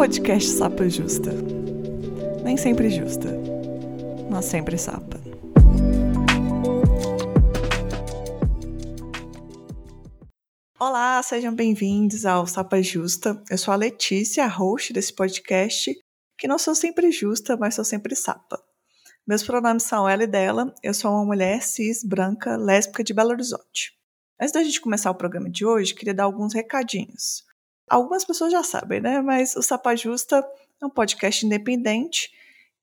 podcast 0.00 0.48
Sapa 0.52 0.88
Justa. 0.88 1.30
Nem 2.42 2.56
sempre 2.56 2.88
justa, 2.88 3.28
mas 4.30 4.46
sempre 4.46 4.78
sapa. 4.78 5.20
Olá, 10.78 11.22
sejam 11.22 11.54
bem-vindos 11.54 12.24
ao 12.24 12.46
Sapa 12.46 12.80
Justa. 12.80 13.44
Eu 13.50 13.58
sou 13.58 13.74
a 13.74 13.76
Letícia, 13.76 14.46
a 14.46 14.48
host 14.48 14.94
desse 14.94 15.12
podcast, 15.12 15.94
que 16.38 16.48
não 16.48 16.58
sou 16.58 16.74
sempre 16.74 17.12
justa, 17.12 17.54
mas 17.58 17.74
sou 17.74 17.84
sempre 17.84 18.16
sapa. 18.16 18.58
Meus 19.26 19.42
pronomes 19.42 19.82
são 19.82 20.08
ela 20.08 20.22
e 20.22 20.26
dela. 20.26 20.74
Eu 20.82 20.94
sou 20.94 21.10
uma 21.10 21.26
mulher 21.26 21.60
cis, 21.60 22.02
branca, 22.02 22.56
lésbica 22.56 23.04
de 23.04 23.12
Belo 23.12 23.32
Horizonte. 23.32 23.92
Antes 24.40 24.54
da 24.54 24.64
gente 24.64 24.80
começar 24.80 25.10
o 25.10 25.14
programa 25.14 25.50
de 25.50 25.66
hoje, 25.66 25.94
queria 25.94 26.14
dar 26.14 26.24
alguns 26.24 26.54
recadinhos. 26.54 27.49
Algumas 27.90 28.24
pessoas 28.24 28.52
já 28.52 28.62
sabem, 28.62 29.00
né? 29.00 29.20
Mas 29.20 29.56
o 29.56 29.62
Sapa 29.62 29.96
Justa 29.96 30.46
é 30.80 30.86
um 30.86 30.90
podcast 30.90 31.44
independente 31.44 32.30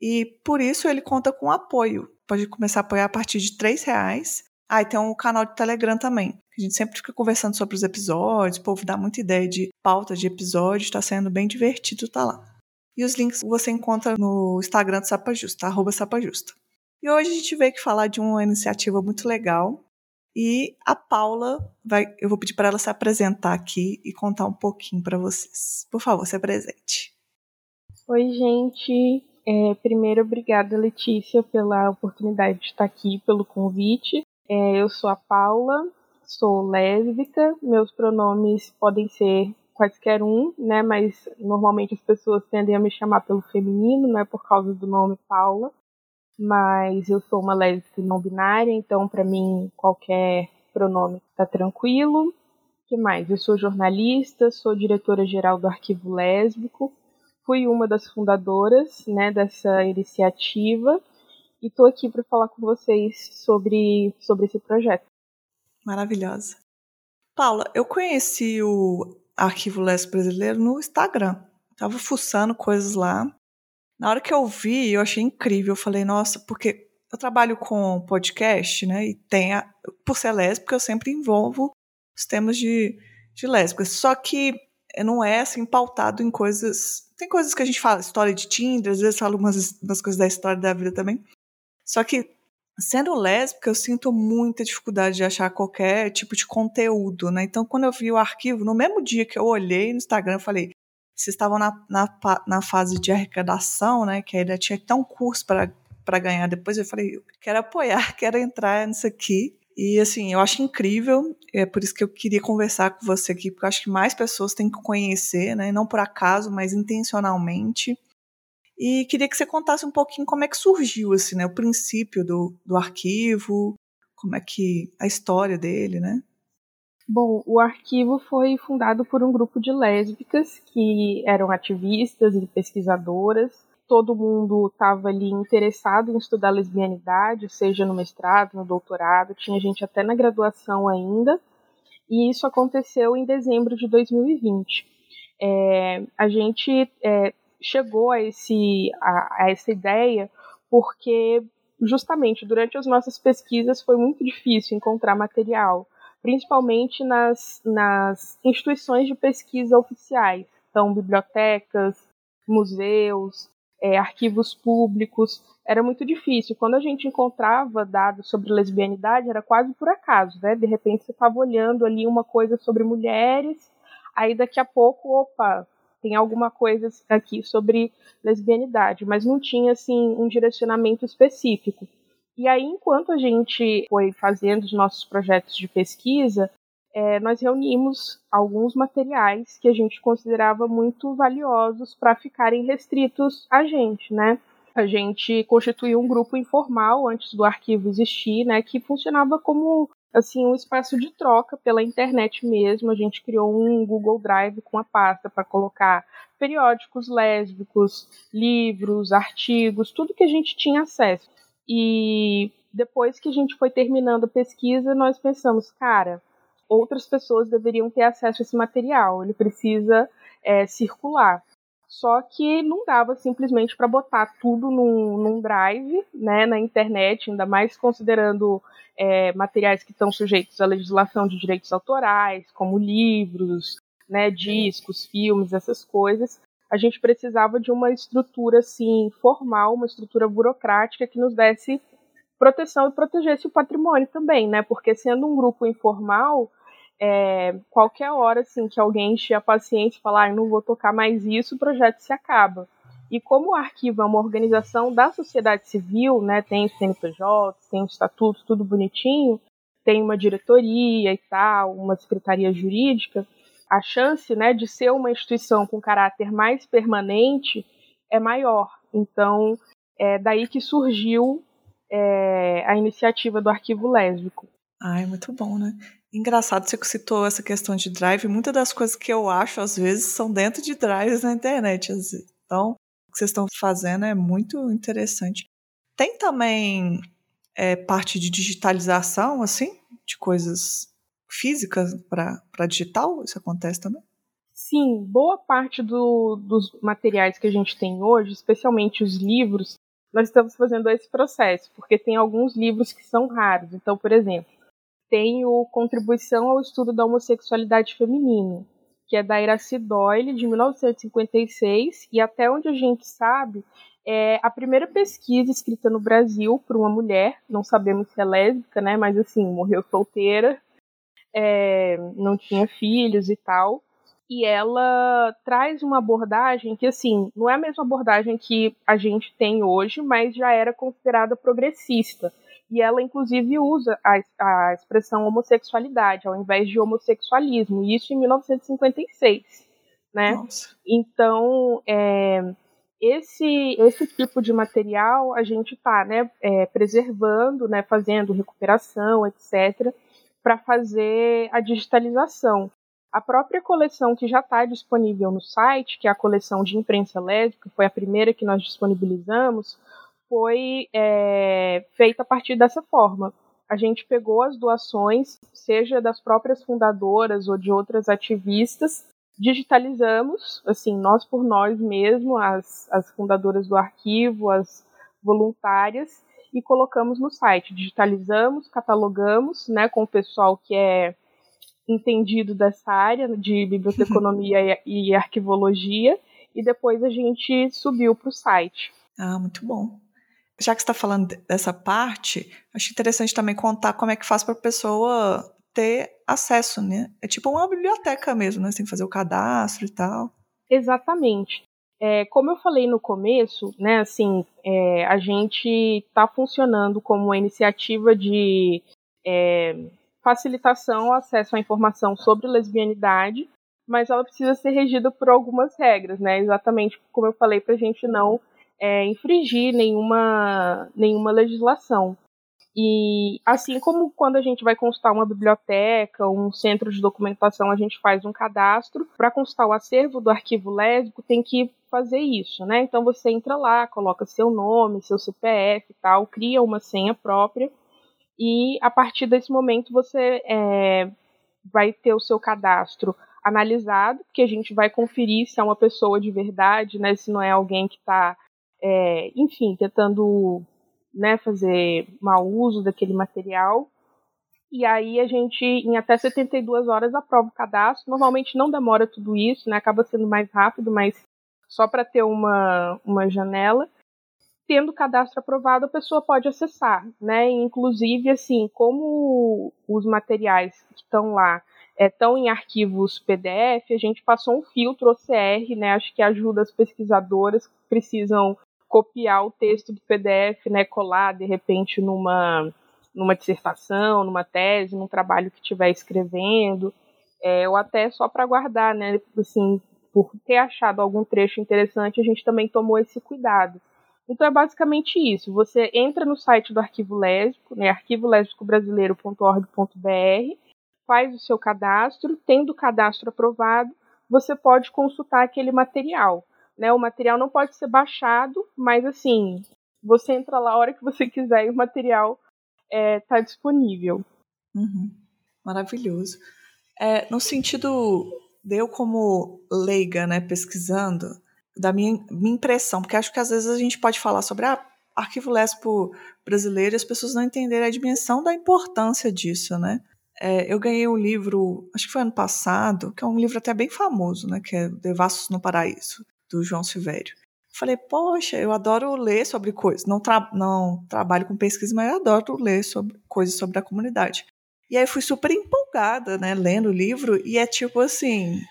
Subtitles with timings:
[0.01, 2.09] e por isso ele conta com apoio.
[2.27, 4.43] Pode começar a apoiar a partir de R$ reais.
[4.69, 6.37] Ah, e tem um canal de Telegram também.
[6.57, 10.15] A gente sempre fica conversando sobre os episódios, o povo dá muita ideia de pauta
[10.15, 12.43] de episódio, está sendo bem divertido tá lá.
[12.97, 16.53] E os links você encontra no Instagram do Sapa Justa, arroba Sapa Justa.
[17.01, 19.86] E hoje a gente veio aqui falar de uma iniciativa muito legal.
[20.39, 24.53] E a Paula vai, eu vou pedir para ela se apresentar aqui e contar um
[24.53, 25.87] pouquinho para vocês.
[25.91, 27.11] Por favor, se apresente.
[28.07, 29.23] Oi, gente.
[29.47, 34.21] É, primeiro, obrigada, Letícia, pela oportunidade de estar aqui, pelo convite.
[34.47, 35.91] É, eu sou a Paula,
[36.23, 40.83] sou lésbica, meus pronomes podem ser quaisquer um, né?
[40.83, 44.85] Mas normalmente as pessoas tendem a me chamar pelo feminino, não é por causa do
[44.85, 45.71] nome Paula.
[46.37, 52.33] Mas eu sou uma lésbica não binária, então para mim qualquer pronome está tranquilo.
[52.87, 53.29] que mais?
[53.29, 56.93] Eu sou jornalista, sou diretora geral do Arquivo Lésbico,
[57.45, 61.01] fui uma das fundadoras, né, dessa iniciativa
[61.61, 65.05] e estou aqui para falar com vocês sobre sobre esse projeto.
[65.85, 66.57] Maravilhosa.
[67.35, 71.35] Paula, eu conheci o Arquivo Leste Brasileiro no Instagram.
[71.77, 73.31] Tava fuçando coisas lá.
[73.99, 75.71] Na hora que eu vi, eu achei incrível.
[75.71, 79.07] Eu falei, nossa, porque eu trabalho com podcast, né?
[79.07, 79.67] E tem, a,
[80.05, 81.71] por ser lésbica, eu sempre envolvo
[82.15, 82.97] os temas de,
[83.33, 83.89] de lésbicas.
[83.89, 84.53] Só que
[85.03, 87.07] não é assim pautado em coisas.
[87.17, 90.17] Tem coisas que a gente fala, história de Tinder, às vezes falo umas, umas coisas
[90.17, 91.23] da história da vida também.
[91.85, 92.37] Só que
[92.79, 97.43] Sendo lésbica, eu sinto muita dificuldade de achar qualquer tipo de conteúdo, né?
[97.43, 100.39] Então, quando eu vi o arquivo, no mesmo dia que eu olhei no Instagram, eu
[100.39, 100.69] falei:
[101.17, 102.07] vocês estavam na, na,
[102.47, 104.21] na fase de arrecadação, né?
[104.21, 106.47] Que ainda tinha ter um curso para ganhar.
[106.47, 109.57] Depois eu falei: quero apoiar, quero entrar nisso aqui.
[109.75, 113.51] E assim, eu acho incrível, é por isso que eu queria conversar com você aqui,
[113.51, 115.71] porque eu acho que mais pessoas têm que conhecer, né?
[115.71, 117.95] Não por acaso, mas intencionalmente.
[118.77, 122.23] E queria que você contasse um pouquinho como é que surgiu assim, né, o princípio
[122.23, 123.75] do, do arquivo,
[124.15, 126.21] como é que a história dele, né?
[127.09, 133.65] Bom, o arquivo foi fundado por um grupo de lésbicas que eram ativistas e pesquisadoras.
[133.87, 139.85] Todo mundo estava ali interessado em estudar lesbianidade, seja no mestrado, no doutorado, tinha gente
[139.85, 141.39] até na graduação ainda.
[142.09, 144.85] E isso aconteceu em dezembro de 2020.
[145.41, 150.29] É, a gente é, chegou a, esse, a, a essa ideia
[150.69, 151.41] porque
[151.81, 155.87] justamente durante as nossas pesquisas foi muito difícil encontrar material,
[156.21, 161.97] principalmente nas, nas instituições de pesquisa oficiais, então bibliotecas,
[162.47, 163.49] museus,
[163.81, 166.55] é, arquivos públicos, era muito difícil.
[166.55, 170.55] Quando a gente encontrava dados sobre lesbianidade, era quase por acaso, né?
[170.55, 173.71] De repente você estava olhando ali uma coisa sobre mulheres,
[174.15, 175.67] aí daqui a pouco, opa,
[176.01, 177.91] tem alguma coisa aqui sobre
[178.23, 181.87] lesbianidade, mas não tinha assim um direcionamento específico.
[182.37, 186.51] E aí, enquanto a gente foi fazendo os nossos projetos de pesquisa,
[186.93, 193.63] é, nós reunimos alguns materiais que a gente considerava muito valiosos para ficarem restritos a
[193.63, 194.39] gente, né?
[194.75, 200.45] A gente constituiu um grupo informal antes do arquivo existir, né, que funcionava como assim
[200.45, 202.91] um espaço de troca pela internet mesmo.
[202.91, 206.05] A gente criou um Google Drive com a pasta para colocar
[206.37, 211.27] periódicos lésbicos, livros, artigos, tudo que a gente tinha acesso.
[211.67, 216.21] E depois que a gente foi terminando a pesquisa, nós pensamos, cara,
[216.69, 219.23] outras pessoas deveriam ter acesso a esse material.
[219.23, 220.09] Ele precisa
[220.43, 221.43] é, circular.
[221.87, 227.45] Só que não dava simplesmente para botar tudo num, num, drive, né, na internet, ainda
[227.45, 228.61] mais considerando
[228.97, 233.77] é, materiais que estão sujeitos à legislação de direitos autorais, como livros,
[234.07, 236.41] né, discos, filmes, essas coisas.
[236.69, 241.81] A gente precisava de uma estrutura assim formal, uma estrutura burocrática que nos desse
[242.37, 244.61] proteção e protegesse o patrimônio também, né?
[244.61, 246.51] Porque sendo um grupo informal,
[246.99, 250.93] é, qualquer hora assim que alguém enche a paciência e falar, ah, não vou tocar
[250.93, 252.67] mais isso, o projeto se acaba.
[253.09, 257.81] E como o arquivo é uma organização da sociedade civil, né, tem o CNPJ, tem
[257.81, 259.39] o estatuto, tudo bonitinho,
[259.85, 263.25] tem uma diretoria e tal, uma secretaria jurídica,
[263.69, 267.65] a chance né, de ser uma instituição com caráter mais permanente
[268.11, 268.69] é maior.
[268.93, 269.57] Então,
[269.99, 271.43] é daí que surgiu
[271.91, 274.47] é, a iniciativa do arquivo lésbico.
[274.81, 275.73] Ai, muito bom, né?
[276.13, 278.27] Engraçado você citou essa questão de drive.
[278.27, 281.91] Muitas das coisas que eu acho, às vezes, são dentro de drives na internet.
[282.45, 285.47] Então, o que vocês estão fazendo é muito interessante.
[285.97, 287.01] Tem também
[287.55, 290.87] é, parte de digitalização, assim, de coisas
[291.29, 293.23] físicas para digital?
[293.23, 294.01] Isso acontece também?
[294.53, 299.75] Sim, boa parte do, dos materiais que a gente tem hoje, especialmente os livros,
[300.11, 303.73] nós estamos fazendo esse processo, porque tem alguns livros que são raros.
[303.73, 304.51] Então, por exemplo,
[305.09, 308.65] tem o Contribuição ao Estudo da Homossexualidade Feminina,
[309.07, 313.63] que é da Iracy Doyle, de 1956, e até onde a gente sabe,
[314.05, 318.81] é a primeira pesquisa escrita no Brasil por uma mulher, não sabemos se é lésbica,
[318.81, 320.59] né, mas assim, morreu solteira,
[321.39, 323.83] é, não tinha filhos e tal,
[324.27, 329.31] e ela traz uma abordagem que, assim, não é a mesma abordagem que a gente
[329.37, 332.33] tem hoje, mas já era considerada progressista.
[332.71, 339.43] E ela, inclusive, usa a, a expressão homossexualidade ao invés de homossexualismo, isso em 1956,
[340.13, 340.31] né?
[340.31, 340.75] Nossa.
[340.85, 342.43] Então, é,
[342.99, 349.93] esse, esse tipo de material a gente está né, é, preservando, né, fazendo recuperação, etc.,
[350.43, 352.71] para fazer a digitalização.
[353.11, 357.19] A própria coleção que já está disponível no site, que é a coleção de imprensa
[357.19, 359.77] lésbica, foi a primeira que nós disponibilizamos,
[360.29, 363.33] foi é, feita a partir dessa forma.
[363.69, 369.05] A gente pegou as doações, seja das próprias fundadoras ou de outras ativistas,
[369.37, 374.85] digitalizamos, assim, nós por nós mesmo, as, as fundadoras do arquivo, as
[375.21, 376.23] voluntárias,
[376.57, 377.73] e colocamos no site.
[377.73, 381.15] Digitalizamos, catalogamos, né, com o pessoal que é
[381.87, 386.19] entendido dessa área de biblioteconomia e arquivologia,
[386.53, 388.91] e depois a gente subiu para o site.
[389.17, 389.99] Ah, muito bom
[390.59, 394.53] já que está falando dessa parte, acho interessante também contar como é que faz para
[394.53, 397.11] a pessoa ter acesso, né?
[397.21, 398.71] É tipo uma biblioteca mesmo, né?
[398.71, 400.33] Você tem que fazer o cadastro e tal.
[400.69, 401.66] Exatamente.
[401.99, 407.37] É, como eu falei no começo, né, assim, é, a gente está funcionando como uma
[407.37, 408.83] iniciativa de
[409.25, 409.75] é,
[410.23, 413.49] facilitação ao acesso à informação sobre lesbianidade,
[413.87, 416.39] mas ela precisa ser regida por algumas regras, né?
[416.39, 418.39] Exatamente como eu falei, para a gente não
[418.79, 422.17] é, infringir nenhuma, nenhuma legislação.
[422.79, 427.75] E assim como quando a gente vai consultar uma biblioteca, um centro de documentação, a
[427.75, 432.67] gente faz um cadastro, para consultar o acervo do arquivo lésbico, tem que fazer isso,
[432.67, 432.83] né?
[432.83, 437.71] Então você entra lá, coloca seu nome, seu CPF e tal, cria uma senha própria,
[438.37, 441.09] e a partir desse momento você é,
[441.73, 446.21] vai ter o seu cadastro analisado, que a gente vai conferir se é uma pessoa
[446.21, 447.15] de verdade, né?
[447.15, 448.37] Se não é alguém que está
[448.83, 450.61] é, enfim, tentando
[451.17, 453.89] né, fazer mau uso daquele material.
[454.71, 458.09] E aí a gente, em até 72 horas, aprova o cadastro.
[458.09, 459.77] Normalmente não demora tudo isso, né?
[459.77, 461.15] Acaba sendo mais rápido, mas
[461.67, 463.89] só para ter uma, uma janela.
[464.67, 467.49] Tendo o cadastro aprovado, a pessoa pode acessar, né?
[467.49, 471.61] Inclusive, assim, como os materiais que estão lá
[471.97, 475.93] estão é, em arquivos PDF, a gente passou um filtro OCR, né?
[475.93, 481.45] Acho que ajuda as pesquisadoras que precisam copiar o texto do PDF, né, colar de
[481.45, 482.71] repente numa
[483.13, 486.93] numa dissertação, numa tese, num trabalho que estiver escrevendo,
[487.43, 489.81] é, ou até só para guardar, né, assim,
[490.13, 493.81] por ter achado algum trecho interessante, a gente também tomou esse cuidado.
[494.29, 495.53] Então é basicamente isso.
[495.53, 500.57] Você entra no site do Arquivo Lésbico, né, arquivolésbicobrasileiro.org.br,
[501.07, 503.89] faz o seu cadastro, tendo o cadastro aprovado,
[504.29, 506.43] você pode consultar aquele material.
[506.77, 506.93] Né?
[506.93, 509.61] O material não pode ser baixado, mas assim,
[510.03, 512.39] você entra lá a hora que você quiser e o material
[512.91, 514.23] está é, tá disponível.
[514.75, 515.11] Uhum.
[515.65, 516.37] Maravilhoso.
[516.99, 518.25] É, no sentido
[518.69, 521.27] eu como leiga, né, pesquisando,
[521.75, 524.83] da minha, minha impressão, porque acho que às vezes a gente pode falar sobre ah,
[525.15, 526.11] arquivo lespo
[526.45, 530.01] brasileiro e as pessoas não entenderem a dimensão da importância disso, né?
[530.39, 533.73] É, eu ganhei um livro, acho que foi ano passado, que é um livro até
[533.73, 537.35] bem famoso, né, que é Devassos no Paraíso do João Silvério.
[537.73, 540.05] Falei, poxa, eu adoro ler sobre coisas.
[540.05, 544.45] Não, tra não trabalho com pesquisa, mas adoro ler sobre coisas sobre a comunidade.
[544.89, 548.61] E aí fui super empolgada, né, lendo o livro, e é tipo assim,